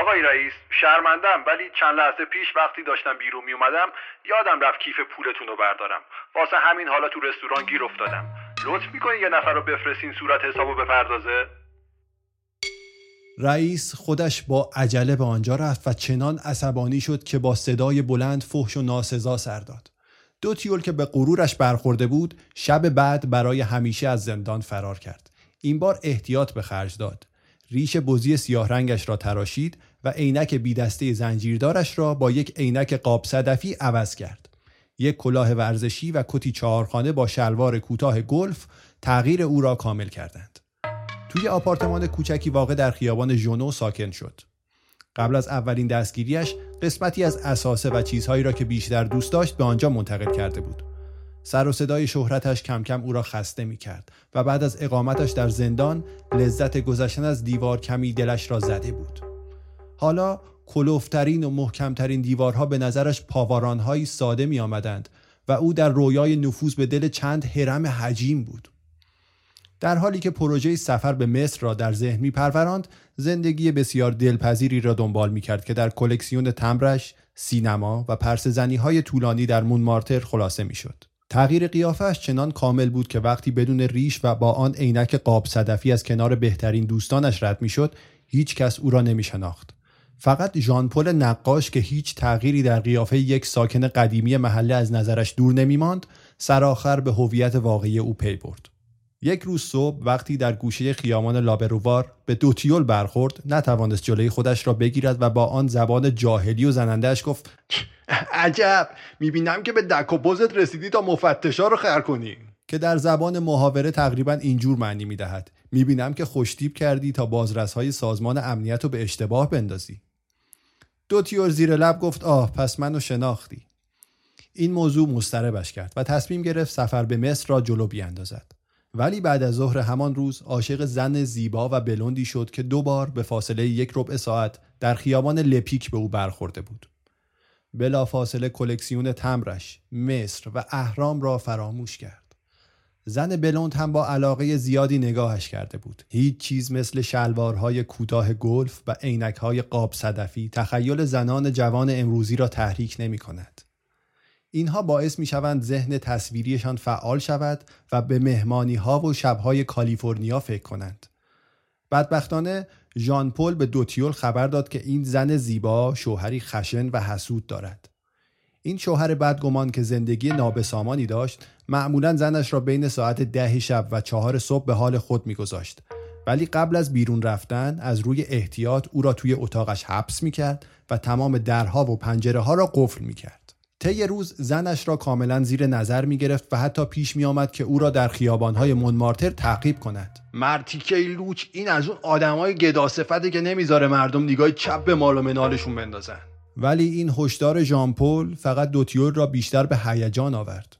آقای 0.00 0.22
رئیس 0.22 0.52
شرمندم 0.80 1.38
ولی 1.46 1.64
چند 1.80 1.94
لحظه 2.00 2.24
پیش 2.34 2.48
وقتی 2.56 2.82
داشتم 2.90 3.18
بیرون 3.18 3.44
می 3.44 3.52
اومدم 3.52 3.88
یادم 4.30 4.60
رفت 4.66 4.78
کیف 4.84 4.96
پولتون 5.12 5.46
رو 5.48 5.56
بردارم. 5.56 6.02
واسه 6.34 6.56
همین 6.66 6.88
حالا 6.88 7.08
تو 7.08 7.20
رستوران 7.20 7.64
گیر 7.70 7.84
افتادم. 7.84 8.24
لطف 8.66 8.86
می‌کنین 8.94 9.20
یه 9.20 9.28
نفر 9.28 9.52
رو 9.52 9.62
بفرستین 9.62 10.12
صورت 10.20 10.40
حسابو 10.44 10.74
بپردازه؟ 10.74 11.46
رئیس 13.38 13.94
خودش 13.94 14.42
با 14.42 14.70
عجله 14.76 15.16
به 15.16 15.24
آنجا 15.24 15.56
رفت 15.56 15.88
و 15.88 15.92
چنان 15.92 16.38
عصبانی 16.38 17.00
شد 17.00 17.24
که 17.24 17.38
با 17.38 17.54
صدای 17.54 18.02
بلند 18.02 18.42
فحش 18.42 18.76
و 18.76 18.82
ناسزا 18.82 19.36
سر 19.36 19.60
داد. 19.60 19.93
دو 20.44 20.54
تیول 20.54 20.80
که 20.80 20.92
به 20.92 21.04
غرورش 21.04 21.54
برخورده 21.54 22.06
بود 22.06 22.34
شب 22.54 22.88
بعد 22.88 23.30
برای 23.30 23.60
همیشه 23.60 24.08
از 24.08 24.24
زندان 24.24 24.60
فرار 24.60 24.98
کرد 24.98 25.30
این 25.60 25.78
بار 25.78 25.98
احتیاط 26.02 26.52
به 26.52 26.62
خرج 26.62 26.96
داد 26.96 27.26
ریش 27.70 27.96
بزی 27.96 28.36
سیاه 28.36 28.68
رنگش 28.68 29.08
را 29.08 29.16
تراشید 29.16 29.78
و 30.04 30.10
عینک 30.10 30.54
بی 30.54 30.74
دسته 30.74 31.12
زنجیردارش 31.12 31.98
را 31.98 32.14
با 32.14 32.30
یک 32.30 32.52
عینک 32.56 32.94
قاب 32.94 33.24
صدفی 33.24 33.72
عوض 33.72 34.14
کرد. 34.14 34.48
یک 34.98 35.16
کلاه 35.16 35.52
ورزشی 35.52 36.12
و 36.12 36.24
کتی 36.28 36.52
چهارخانه 36.52 37.12
با 37.12 37.26
شلوار 37.26 37.78
کوتاه 37.78 38.20
گلف 38.20 38.66
تغییر 39.02 39.42
او 39.42 39.60
را 39.60 39.74
کامل 39.74 40.08
کردند. 40.08 40.58
توی 41.28 41.48
آپارتمان 41.48 42.06
کوچکی 42.06 42.50
واقع 42.50 42.74
در 42.74 42.90
خیابان 42.90 43.36
ژونو 43.36 43.72
ساکن 43.72 44.10
شد. 44.10 44.40
قبل 45.16 45.36
از 45.36 45.48
اولین 45.48 45.86
دستگیریش 45.86 46.54
قسمتی 46.82 47.24
از 47.24 47.36
اساسه 47.36 47.90
و 47.90 48.02
چیزهایی 48.02 48.42
را 48.42 48.52
که 48.52 48.64
بیشتر 48.64 49.04
دوست 49.04 49.32
داشت 49.32 49.56
به 49.56 49.64
آنجا 49.64 49.90
منتقل 49.90 50.32
کرده 50.32 50.60
بود. 50.60 50.82
سر 51.42 51.68
و 51.68 51.72
صدای 51.72 52.06
شهرتش 52.06 52.62
کم 52.62 52.82
کم 52.82 53.02
او 53.02 53.12
را 53.12 53.22
خسته 53.22 53.64
می 53.64 53.76
کرد 53.76 54.12
و 54.34 54.44
بعد 54.44 54.64
از 54.64 54.76
اقامتش 54.80 55.30
در 55.30 55.48
زندان 55.48 56.04
لذت 56.32 56.78
گذشتن 56.78 57.24
از 57.24 57.44
دیوار 57.44 57.80
کمی 57.80 58.12
دلش 58.12 58.50
را 58.50 58.60
زده 58.60 58.92
بود. 58.92 59.20
حالا 59.96 60.40
کلوفترین 60.66 61.44
و 61.44 61.50
محکمترین 61.50 62.20
دیوارها 62.20 62.66
به 62.66 62.78
نظرش 62.78 63.22
پاوارانهایی 63.22 64.06
ساده 64.06 64.46
می 64.46 64.60
آمدند 64.60 65.08
و 65.48 65.52
او 65.52 65.72
در 65.72 65.88
رویای 65.88 66.36
نفوذ 66.36 66.74
به 66.74 66.86
دل 66.86 67.08
چند 67.08 67.44
حرم 67.44 67.86
حجیم 67.86 68.44
بود. 68.44 68.68
در 69.84 69.96
حالی 69.96 70.18
که 70.18 70.30
پروژه 70.30 70.76
سفر 70.76 71.12
به 71.12 71.26
مصر 71.26 71.60
را 71.60 71.74
در 71.74 71.92
ذهن 71.92 72.20
می 72.20 72.30
پروراند 72.30 72.88
زندگی 73.16 73.72
بسیار 73.72 74.12
دلپذیری 74.12 74.80
را 74.80 74.94
دنبال 74.94 75.30
می 75.30 75.40
کرد 75.40 75.64
که 75.64 75.74
در 75.74 75.90
کلکسیون 75.90 76.50
تمرش، 76.50 77.14
سینما 77.34 78.04
و 78.08 78.16
پرسزنی 78.16 78.76
های 78.76 79.02
طولانی 79.02 79.46
در 79.46 79.62
مون 79.62 79.80
مارتر 79.80 80.20
خلاصه 80.20 80.64
می 80.64 80.74
شد. 80.74 81.04
تغییر 81.30 81.66
قیافش 81.68 82.20
چنان 82.20 82.50
کامل 82.50 82.90
بود 82.90 83.08
که 83.08 83.20
وقتی 83.20 83.50
بدون 83.50 83.80
ریش 83.80 84.20
و 84.22 84.34
با 84.34 84.52
آن 84.52 84.74
عینک 84.74 85.14
قاب 85.14 85.46
صدفی 85.46 85.92
از 85.92 86.02
کنار 86.02 86.34
بهترین 86.34 86.84
دوستانش 86.84 87.42
رد 87.42 87.62
می‌شد 87.62 87.94
هیچ 88.26 88.54
کس 88.54 88.80
او 88.80 88.90
را 88.90 89.02
نمی 89.02 89.22
شناخت. 89.22 89.74
فقط 90.18 90.58
ژان 90.58 90.88
پل 90.88 91.12
نقاش 91.12 91.70
که 91.70 91.80
هیچ 91.80 92.14
تغییری 92.14 92.62
در 92.62 92.80
قیافه 92.80 93.18
یک 93.18 93.46
ساکن 93.46 93.88
قدیمی 93.88 94.36
محله 94.36 94.74
از 94.74 94.92
نظرش 94.92 95.34
دور 95.36 95.52
نمی 95.52 95.76
ماند 95.76 96.06
سرآخر 96.38 97.00
به 97.00 97.12
هویت 97.12 97.54
واقعی 97.54 97.98
او 97.98 98.14
پی 98.14 98.36
برد. 98.36 98.73
یک 99.24 99.42
روز 99.42 99.62
صبح 99.62 100.04
وقتی 100.04 100.36
در 100.36 100.52
گوشه 100.52 100.92
خیامان 100.92 101.36
لابروار 101.36 102.12
به 102.26 102.34
دوتیول 102.34 102.82
برخورد 102.82 103.42
نتوانست 103.46 104.02
جلوی 104.02 104.28
خودش 104.28 104.66
را 104.66 104.72
بگیرد 104.72 105.22
و 105.22 105.30
با 105.30 105.46
آن 105.46 105.68
زبان 105.68 106.14
جاهلی 106.14 106.64
و 106.64 106.70
زنندهش 106.70 107.22
گفت 107.26 107.50
عجب! 108.32 108.88
می‌بینم 109.20 109.62
که 109.62 109.72
به 109.72 109.82
دک 109.82 110.12
و 110.12 110.18
بزت 110.18 110.56
رسیدی 110.56 110.90
تا 110.90 111.00
مفتشا 111.00 111.68
رو 111.68 111.76
خر 111.76 112.00
کنی. 112.00 112.36
که 112.68 112.78
در 112.78 112.96
زبان 112.96 113.38
محاوره 113.38 113.90
تقریبا 113.90 114.32
اینجور 114.32 114.78
معنی 114.78 115.04
می‌دهد. 115.04 115.50
می‌بینم 115.72 116.14
که 116.14 116.24
خوشتیب 116.24 116.74
کردی 116.74 117.12
تا 117.12 117.26
بازرسهای 117.26 117.92
سازمان 117.92 118.38
امنیت 118.38 118.84
رو 118.84 118.90
به 118.90 119.02
اشتباه 119.02 119.50
بندازی. 119.50 120.00
دوتیول 121.08 121.50
زیر 121.50 121.76
لب 121.76 121.98
گفت 121.98 122.24
آه 122.24 122.52
پس 122.52 122.80
منو 122.80 123.00
شناختی. 123.00 123.66
این 124.52 124.72
موضوع 124.72 125.08
مستربش 125.08 125.72
کرد 125.72 125.92
و 125.96 126.02
تصمیم 126.02 126.42
گرفت 126.42 126.72
سفر 126.72 127.04
به 127.04 127.16
مصر 127.16 127.46
را 127.48 127.60
جلو 127.60 127.86
بیاندازد. 127.86 128.63
ولی 128.94 129.20
بعد 129.20 129.42
از 129.42 129.54
ظهر 129.54 129.78
همان 129.78 130.14
روز 130.14 130.42
عاشق 130.42 130.84
زن 130.84 131.24
زیبا 131.24 131.68
و 131.72 131.80
بلندی 131.80 132.24
شد 132.24 132.50
که 132.50 132.62
دو 132.62 132.82
بار 132.82 133.10
به 133.10 133.22
فاصله 133.22 133.66
یک 133.66 133.92
ربع 133.94 134.16
ساعت 134.16 134.58
در 134.80 134.94
خیابان 134.94 135.38
لپیک 135.38 135.90
به 135.90 135.96
او 135.96 136.08
برخورده 136.08 136.60
بود. 136.60 136.88
بلا 137.74 138.04
فاصله 138.04 138.48
کلکسیون 138.48 139.12
تمرش، 139.12 139.80
مصر 139.92 140.50
و 140.54 140.64
اهرام 140.70 141.22
را 141.22 141.38
فراموش 141.38 141.98
کرد. 141.98 142.36
زن 143.04 143.36
بلوند 143.36 143.74
هم 143.74 143.92
با 143.92 144.06
علاقه 144.06 144.56
زیادی 144.56 144.98
نگاهش 144.98 145.48
کرده 145.48 145.78
بود. 145.78 146.02
هیچ 146.08 146.38
چیز 146.38 146.72
مثل 146.72 147.00
شلوارهای 147.00 147.84
کوتاه 147.84 148.34
گلف 148.34 148.82
و 148.86 148.96
عینکهای 149.02 149.62
قاب 149.62 149.92
صدفی 149.92 150.48
تخیل 150.48 151.04
زنان 151.04 151.52
جوان 151.52 151.90
امروزی 151.90 152.36
را 152.36 152.48
تحریک 152.48 152.96
نمی 152.98 153.18
کند. 153.18 153.60
اینها 154.56 154.82
باعث 154.82 155.18
می 155.18 155.26
شوند 155.26 155.62
ذهن 155.62 155.98
تصویریشان 155.98 156.76
فعال 156.76 157.18
شود 157.18 157.64
و 157.92 158.02
به 158.02 158.18
مهمانی 158.18 158.74
ها 158.74 159.00
و 159.00 159.12
شبهای 159.12 159.64
کالیفرنیا 159.64 160.40
فکر 160.40 160.62
کنند. 160.62 161.06
بدبختانه 161.92 162.66
ژان 162.98 163.30
پل 163.30 163.54
به 163.54 163.66
دوتیول 163.66 164.12
خبر 164.12 164.46
داد 164.46 164.68
که 164.68 164.82
این 164.84 165.04
زن 165.04 165.36
زیبا 165.36 165.94
شوهری 165.94 166.40
خشن 166.40 166.88
و 166.88 167.00
حسود 167.00 167.46
دارد. 167.46 167.88
این 168.62 168.76
شوهر 168.76 169.14
بدگمان 169.14 169.70
که 169.70 169.82
زندگی 169.82 170.28
نابسامانی 170.28 171.06
داشت 171.06 171.46
معمولا 171.68 172.16
زنش 172.16 172.52
را 172.52 172.60
بین 172.60 172.88
ساعت 172.88 173.22
ده 173.22 173.58
شب 173.58 173.88
و 173.90 174.00
چهار 174.00 174.38
صبح 174.38 174.64
به 174.64 174.74
حال 174.74 174.98
خود 174.98 175.26
میگذاشت 175.26 175.82
ولی 176.26 176.46
قبل 176.46 176.76
از 176.76 176.92
بیرون 176.92 177.22
رفتن 177.22 177.78
از 177.80 178.00
روی 178.00 178.22
احتیاط 178.22 178.88
او 178.92 179.02
را 179.02 179.12
توی 179.12 179.32
اتاقش 179.32 179.84
حبس 179.84 180.22
می‌کرد 180.22 180.66
و 180.90 180.98
تمام 180.98 181.38
درها 181.38 181.84
و 181.84 181.96
پنجره 181.96 182.40
ها 182.40 182.54
را 182.54 182.70
قفل 182.74 183.04
می‌کرد. 183.04 183.43
طی 183.84 184.06
روز 184.06 184.34
زنش 184.38 184.88
را 184.88 184.96
کاملا 184.96 185.42
زیر 185.42 185.66
نظر 185.66 186.04
می 186.04 186.18
گرفت 186.18 186.52
و 186.52 186.56
حتی 186.56 186.84
پیش 186.84 187.16
می 187.16 187.24
آمد 187.24 187.52
که 187.52 187.64
او 187.64 187.78
را 187.78 187.90
در 187.90 188.08
خیابانهای 188.08 188.74
منمارتر 188.74 189.30
تعقیب 189.30 189.80
کند. 189.80 190.18
مرتیکه 190.34 190.96
لوچ 190.96 191.44
این 191.52 191.68
از 191.68 191.88
اون 191.88 191.98
آدمای 192.02 192.54
گداسفته 192.54 193.30
که 193.30 193.40
نمی‌ذاره 193.40 193.88
مردم 193.88 194.24
نگاه 194.24 194.50
چپ 194.50 194.84
به 194.84 194.94
مال 194.94 195.18
و 195.18 195.22
منالشون 195.22 195.74
بندازن. 195.74 196.18
ولی 196.56 196.84
این 196.84 197.12
هشدار 197.18 197.62
ژامپل 197.62 198.34
فقط 198.34 198.70
دوتیور 198.70 199.14
را 199.14 199.26
بیشتر 199.26 199.66
به 199.66 199.76
هیجان 199.76 200.34
آورد. 200.34 200.76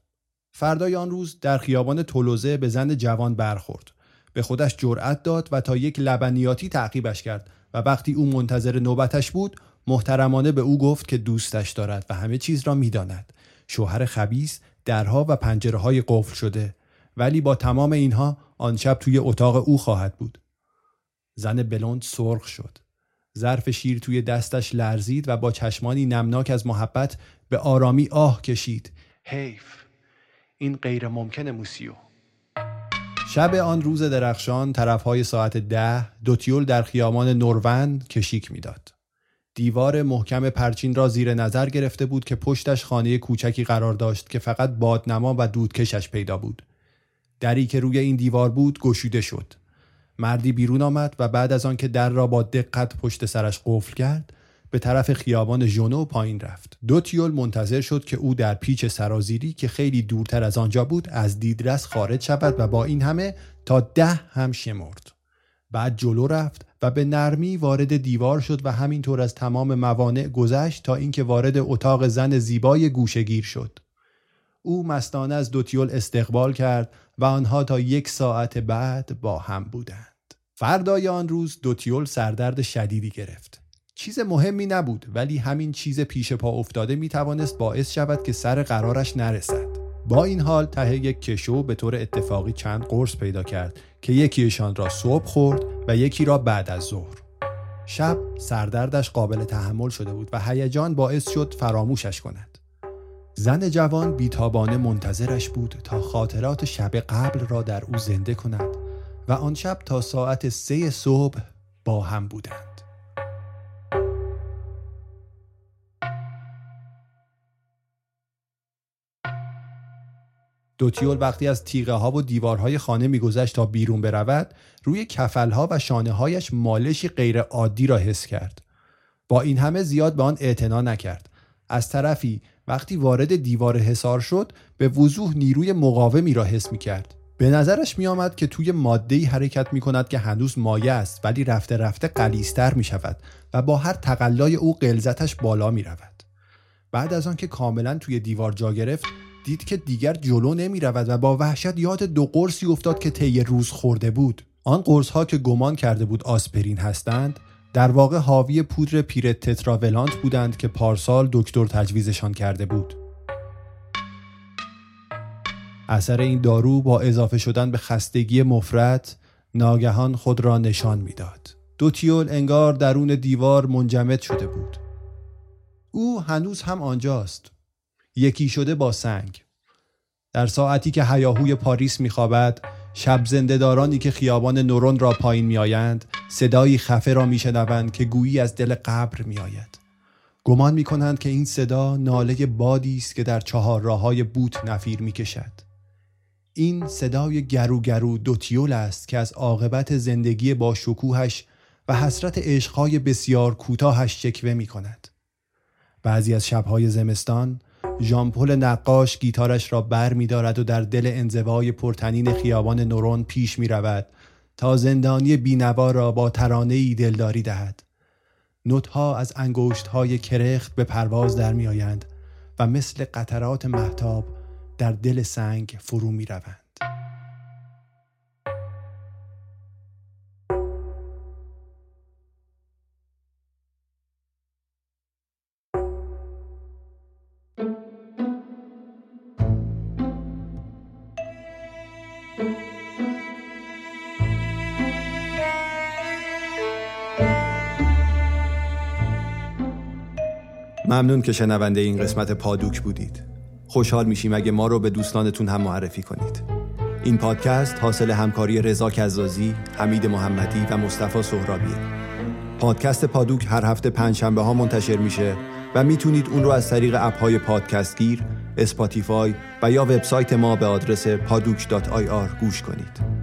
فردای 0.51 0.95
آن 0.95 1.09
روز 1.09 1.39
در 1.39 1.57
خیابان 1.57 2.03
تولوزه 2.03 2.57
به 2.57 2.69
زن 2.69 2.95
جوان 2.97 3.35
برخورد. 3.35 3.91
به 4.33 4.41
خودش 4.41 4.75
جرأت 4.77 5.23
داد 5.23 5.49
و 5.51 5.61
تا 5.61 5.77
یک 5.77 5.99
لبنیاتی 5.99 6.69
تعقیبش 6.69 7.23
کرد 7.23 7.49
و 7.73 7.77
وقتی 7.77 8.13
او 8.13 8.25
منتظر 8.25 8.79
نوبتش 8.79 9.31
بود 9.31 9.55
محترمانه 9.87 10.51
به 10.51 10.61
او 10.61 10.77
گفت 10.77 11.07
که 11.07 11.17
دوستش 11.17 11.71
دارد 11.71 12.05
و 12.09 12.13
همه 12.13 12.37
چیز 12.37 12.67
را 12.67 12.73
می‌داند. 12.73 13.33
شوهر 13.67 14.05
خبیس 14.05 14.59
درها 14.85 15.25
و 15.29 15.35
پنجره 15.35 15.77
های 15.77 16.03
قفل 16.07 16.35
شده. 16.35 16.75
ولی 17.17 17.41
با 17.41 17.55
تمام 17.55 17.91
اینها 17.91 18.37
آن 18.57 18.77
شب 18.77 18.93
توی 18.93 19.17
اتاق 19.17 19.69
او 19.69 19.77
خواهد 19.77 20.17
بود. 20.17 20.41
زن 21.35 21.63
بلوند 21.63 22.01
سرخ 22.01 22.47
شد. 22.47 22.77
ظرف 23.37 23.69
شیر 23.69 23.99
توی 23.99 24.21
دستش 24.21 24.75
لرزید 24.75 25.27
و 25.27 25.37
با 25.37 25.51
چشمانی 25.51 26.05
نمناک 26.05 26.49
از 26.49 26.67
محبت 26.67 27.17
به 27.49 27.57
آرامی 27.57 28.07
آه 28.11 28.41
کشید. 28.41 28.91
حیف 29.23 29.63
این 30.57 30.75
غیر 30.75 31.07
ممکنه 31.07 31.51
موسیو. 31.51 31.93
شب 33.29 33.55
آن 33.55 33.81
روز 33.81 34.03
درخشان 34.03 34.73
طرفهای 34.73 35.23
ساعت 35.23 35.57
ده 35.57 36.21
دوتیول 36.23 36.65
در 36.65 36.81
خیامان 36.81 37.29
نورون 37.29 37.99
کشیک 37.99 38.51
می‌داد. 38.51 38.94
دیوار 39.55 40.03
محکم 40.03 40.49
پرچین 40.49 40.95
را 40.95 41.07
زیر 41.07 41.33
نظر 41.33 41.69
گرفته 41.69 42.05
بود 42.05 42.25
که 42.25 42.35
پشتش 42.35 42.85
خانه 42.85 43.17
کوچکی 43.17 43.63
قرار 43.63 43.93
داشت 43.93 44.29
که 44.29 44.39
فقط 44.39 44.69
بادنما 44.69 45.35
و 45.37 45.47
دودکشش 45.47 46.09
پیدا 46.09 46.37
بود. 46.37 46.61
دری 47.39 47.65
که 47.65 47.79
روی 47.79 47.99
این 47.99 48.15
دیوار 48.15 48.49
بود 48.49 48.79
گشوده 48.79 49.21
شد. 49.21 49.53
مردی 50.19 50.51
بیرون 50.51 50.81
آمد 50.81 51.15
و 51.19 51.27
بعد 51.27 51.53
از 51.53 51.65
آنکه 51.65 51.87
در 51.87 52.09
را 52.09 52.27
با 52.27 52.43
دقت 52.43 52.97
پشت 52.97 53.25
سرش 53.25 53.61
قفل 53.65 53.93
کرد 53.93 54.33
به 54.71 54.79
طرف 54.79 55.13
خیابان 55.13 55.65
ژونو 55.65 56.05
پایین 56.05 56.39
رفت. 56.39 56.77
دو 56.87 57.01
تیول 57.01 57.31
منتظر 57.31 57.81
شد 57.81 58.05
که 58.05 58.17
او 58.17 58.35
در 58.35 58.55
پیچ 58.55 58.85
سرازیری 58.85 59.53
که 59.53 59.67
خیلی 59.67 60.01
دورتر 60.01 60.43
از 60.43 60.57
آنجا 60.57 60.85
بود 60.85 61.09
از 61.09 61.39
دیدرس 61.39 61.85
خارج 61.85 62.23
شود 62.23 62.55
و 62.57 62.67
با 62.67 62.83
این 62.83 63.01
همه 63.01 63.35
تا 63.65 63.79
ده 63.79 64.13
هم 64.13 64.51
شمرد. 64.51 65.14
بعد 65.75 65.97
جلو 65.97 66.27
رفت 66.27 66.65
و 66.81 66.91
به 66.91 67.05
نرمی 67.05 67.57
وارد 67.57 67.97
دیوار 67.97 68.39
شد 68.39 68.65
و 68.65 68.71
همینطور 68.71 69.21
از 69.21 69.35
تمام 69.35 69.75
موانع 69.75 70.27
گذشت 70.27 70.83
تا 70.83 70.95
اینکه 70.95 71.23
وارد 71.23 71.57
اتاق 71.57 72.07
زن 72.07 72.39
زیبای 72.39 72.89
گوشگیر 72.89 73.43
شد. 73.43 73.79
او 74.61 74.87
مستانه 74.87 75.35
از 75.35 75.51
دوتیول 75.51 75.89
استقبال 75.91 76.53
کرد 76.53 76.93
و 77.17 77.25
آنها 77.25 77.63
تا 77.63 77.79
یک 77.79 78.09
ساعت 78.09 78.57
بعد 78.57 79.17
با 79.21 79.39
هم 79.39 79.63
بودند. 79.63 80.33
فردای 80.53 81.07
آن 81.07 81.27
روز 81.27 81.59
دوتیول 81.61 82.05
سردرد 82.05 82.61
شدیدی 82.61 83.09
گرفت. 83.09 83.61
چیز 83.95 84.19
مهمی 84.19 84.65
نبود 84.65 85.05
ولی 85.13 85.37
همین 85.37 85.71
چیز 85.71 85.99
پیش 85.99 86.33
پا 86.33 86.49
افتاده 86.49 86.95
می 86.95 87.09
توانست 87.09 87.57
باعث 87.57 87.91
شود 87.91 88.23
که 88.23 88.31
سر 88.31 88.63
قرارش 88.63 89.17
نرسد. 89.17 89.74
با 90.07 90.23
این 90.23 90.41
حال 90.41 90.65
ته 90.65 90.95
یک 90.95 91.21
کشو 91.21 91.63
به 91.63 91.75
طور 91.75 91.95
اتفاقی 91.95 92.51
چند 92.51 92.83
قرص 92.83 93.15
پیدا 93.15 93.43
کرد 93.43 93.79
که 94.01 94.13
یکیشان 94.13 94.75
را 94.75 94.89
صبح 94.89 95.25
خورد 95.25 95.63
و 95.87 95.95
یکی 95.95 96.25
را 96.25 96.37
بعد 96.37 96.69
از 96.69 96.83
ظهر. 96.83 97.15
شب 97.85 98.17
سردردش 98.37 99.09
قابل 99.09 99.43
تحمل 99.43 99.89
شده 99.89 100.13
بود 100.13 100.29
و 100.33 100.39
هیجان 100.39 100.95
باعث 100.95 101.29
شد 101.29 101.55
فراموشش 101.59 102.21
کند. 102.21 102.57
زن 103.33 103.69
جوان 103.69 104.15
بیتابانه 104.15 104.77
منتظرش 104.77 105.49
بود 105.49 105.75
تا 105.83 106.01
خاطرات 106.01 106.65
شب 106.65 106.95
قبل 106.95 107.39
را 107.39 107.61
در 107.61 107.83
او 107.85 107.97
زنده 107.97 108.35
کند 108.35 108.77
و 109.27 109.33
آن 109.33 109.53
شب 109.53 109.79
تا 109.85 110.01
ساعت 110.01 110.49
سه 110.49 110.89
صبح 110.89 111.39
با 111.85 112.01
هم 112.01 112.27
بودند. 112.27 112.74
دوتیول 120.77 121.17
وقتی 121.19 121.47
از 121.47 121.63
تیغه 121.63 121.93
ها 121.93 122.11
و 122.11 122.21
دیوارهای 122.21 122.77
خانه 122.77 123.07
میگذشت 123.07 123.55
تا 123.55 123.65
بیرون 123.65 124.01
برود 124.01 124.53
روی 124.83 125.05
کفلها 125.05 125.67
و 125.71 125.79
شانه 125.79 126.11
هایش 126.11 126.53
مالشی 126.53 127.07
غیر 127.07 127.39
عادی 127.39 127.87
را 127.87 127.97
حس 127.97 128.25
کرد. 128.25 128.61
با 129.29 129.41
این 129.41 129.57
همه 129.57 129.83
زیاد 129.83 130.15
به 130.15 130.23
آن 130.23 130.37
اعتنا 130.39 130.81
نکرد. 130.81 131.29
از 131.69 131.89
طرفی 131.89 132.41
وقتی 132.67 132.95
وارد 132.95 133.35
دیوار 133.35 133.77
حصار 133.77 134.19
شد 134.19 134.51
به 134.77 134.87
وضوح 134.87 135.37
نیروی 135.37 135.73
مقاومی 135.73 136.33
را 136.33 136.43
حس 136.43 136.71
می 136.71 136.77
کرد 136.77 137.15
به 137.37 137.49
نظرش 137.49 137.97
می 137.97 138.07
آمد 138.07 138.35
که 138.35 138.47
توی 138.47 138.71
ماده 138.71 139.27
حرکت 139.27 139.73
می 139.73 139.79
کند 139.79 140.07
که 140.07 140.17
هنوز 140.17 140.57
مایه 140.57 140.91
است 140.91 141.21
ولی 141.23 141.43
رفته 141.43 141.77
رفته 141.77 142.07
قلیستر 142.07 142.73
می 142.73 142.83
شود 142.83 143.17
و 143.53 143.61
با 143.61 143.77
هر 143.77 143.93
تقلای 143.93 144.55
او 144.55 144.77
قلزتش 144.79 145.35
بالا 145.35 145.71
می 145.71 145.83
رود. 145.83 146.23
بعد 146.91 147.13
از 147.13 147.27
آنکه 147.27 147.47
کاملا 147.47 147.97
توی 147.97 148.19
دیوار 148.19 148.51
جا 148.51 148.73
گرفت 148.73 149.05
دید 149.45 149.63
که 149.63 149.77
دیگر 149.77 150.13
جلو 150.13 150.53
نمی 150.53 150.79
رود 150.79 151.09
و 151.09 151.17
با 151.17 151.37
وحشت 151.37 151.79
یاد 151.79 152.03
دو 152.03 152.25
قرصی 152.25 152.65
افتاد 152.65 152.99
که 152.99 153.09
طی 153.09 153.43
روز 153.43 153.69
خورده 153.69 154.11
بود 154.11 154.41
آن 154.63 154.81
قرص 154.81 155.09
ها 155.09 155.25
که 155.25 155.37
گمان 155.37 155.75
کرده 155.75 156.05
بود 156.05 156.23
آسپرین 156.23 156.77
هستند 156.77 157.39
در 157.73 157.91
واقع 157.91 158.17
حاوی 158.17 158.63
پودر 158.63 159.01
پیرت 159.01 159.39
تتراولانت 159.39 160.15
بودند 160.15 160.57
که 160.57 160.67
پارسال 160.67 161.29
دکتر 161.31 161.65
تجویزشان 161.65 162.33
کرده 162.33 162.65
بود 162.65 162.95
اثر 165.89 166.21
این 166.21 166.41
دارو 166.41 166.81
با 166.81 166.99
اضافه 166.99 167.37
شدن 167.37 167.71
به 167.71 167.77
خستگی 167.77 168.43
مفرد 168.43 169.15
ناگهان 169.55 170.15
خود 170.15 170.41
را 170.41 170.57
نشان 170.57 170.99
می‌داد. 171.01 171.55
دوتیول 171.77 172.27
انگار 172.29 172.73
درون 172.73 173.15
دیوار 173.15 173.65
منجمد 173.65 174.21
شده 174.21 174.47
بود. 174.47 174.77
او 175.91 176.21
هنوز 176.21 176.61
هم 176.61 176.81
آنجاست. 176.81 177.54
یکی 178.15 178.49
شده 178.49 178.75
با 178.75 178.91
سنگ. 178.91 179.43
در 180.33 180.47
ساعتی 180.47 180.91
که 180.91 181.05
هیاهوی 181.05 181.55
پاریس 181.55 181.99
میخوابد 181.99 182.59
شب 182.93 183.25
زندهدارانی 183.25 183.97
که 183.97 184.11
خیابان 184.11 184.57
نورون 184.57 184.99
را 184.99 185.11
پایین 185.11 185.45
میآیند 185.45 186.05
صدایی 186.29 186.77
خفه 186.77 187.13
را 187.13 187.25
میشنوند 187.25 187.91
که 187.91 188.05
گویی 188.05 188.39
از 188.39 188.55
دل 188.55 188.75
قبر 188.75 189.21
میآید 189.21 189.79
گمان 190.43 190.73
می‌کنند 190.73 191.19
که 191.19 191.29
این 191.29 191.45
صدا 191.45 191.97
ناله 191.97 192.45
بادی 192.45 192.97
است 192.97 193.15
که 193.15 193.23
در 193.23 193.39
چهار 193.39 193.81
راه 193.81 194.23
بوت 194.23 194.65
نفیر 194.65 195.01
می‌کشد 195.01 195.51
این 196.53 196.87
صدای 196.87 197.47
گرو 197.47 197.81
گرو 197.81 198.17
دوتیول 198.17 198.73
است 198.73 199.07
که 199.07 199.17
از 199.17 199.33
عاقبت 199.33 199.97
زندگی 199.97 200.53
با 200.53 200.75
شکوهش 200.75 201.45
و 201.87 201.95
حسرت 201.95 202.37
عشقهای 202.37 202.99
بسیار 202.99 203.55
کوتاهش 203.55 204.21
شکوه 204.21 204.53
می 204.53 204.67
کند. 204.67 205.07
بعضی 206.03 206.33
از 206.33 206.47
شبهای 206.47 206.89
زمستان 206.89 207.59
ژامپل 208.01 208.55
نقاش 208.55 209.19
گیتارش 209.19 209.73
را 209.73 209.81
بر 209.81 210.13
می 210.13 210.27
دارد 210.27 210.59
و 210.59 210.63
در 210.63 210.81
دل 210.81 211.11
انزوای 211.13 211.71
پرتنین 211.71 212.33
خیابان 212.33 212.79
نورون 212.79 213.23
پیش 213.23 213.59
می 213.59 213.67
رود 213.67 214.05
تا 214.57 214.77
زندانی 214.77 215.37
بینوا 215.37 215.91
را 215.91 216.11
با 216.11 216.29
ترانه 216.29 216.73
ای 216.73 216.95
دلداری 216.95 217.41
دهد. 217.41 217.83
نوتها 218.65 219.17
از 219.17 219.33
انگوشت 219.35 219.87
های 219.87 220.17
کرخت 220.17 220.75
به 220.75 220.83
پرواز 220.83 221.35
در 221.35 221.53
می 221.53 221.67
آیند 221.67 222.05
و 222.59 222.67
مثل 222.67 223.05
قطرات 223.13 223.65
محتاب 223.65 224.25
در 224.77 224.91
دل 224.91 225.21
سنگ 225.21 225.77
فرو 225.79 226.11
می 226.11 226.25
روند. 226.25 226.64
ممنون 250.95 251.21
که 251.21 251.31
شنونده 251.31 251.81
این 251.81 251.97
قسمت 251.97 252.31
پادوک 252.31 252.81
بودید. 252.81 253.23
خوشحال 253.67 254.05
میشیم 254.05 254.33
اگه 254.33 254.51
ما 254.51 254.67
رو 254.67 254.79
به 254.79 254.89
دوستانتون 254.89 255.47
هم 255.47 255.61
معرفی 255.61 256.03
کنید 256.03 256.43
این 257.03 257.17
پادکست 257.17 257.77
حاصل 257.81 258.11
همکاری 258.11 258.61
رضا 258.61 258.89
کزازی، 258.89 259.55
حمید 259.77 260.05
محمدی 260.05 260.65
و 260.69 260.77
مصطفی 260.77 261.23
سهرابیه 261.23 261.75
پادکست 262.59 263.05
پادوک 263.05 263.45
هر 263.49 263.65
هفته 263.65 263.89
پنجشنبه 263.89 264.41
ها 264.41 264.53
منتشر 264.53 264.97
میشه 264.97 265.35
و 265.75 265.83
می‌تونید 265.83 266.27
اون 266.31 266.43
رو 266.43 266.49
از 266.49 266.69
طریق 266.69 266.95
اپ 266.99 267.19
های 267.19 267.37
پادگیر، 267.37 268.23
اسپاتیفای 268.57 269.33
و 269.63 269.71
یا 269.71 269.83
وبسایت 269.83 270.33
ما 270.33 270.55
به 270.55 270.65
آدرس 270.65 271.07
paduk.ir 271.07 272.39
گوش 272.39 272.61
کنید. 272.61 273.14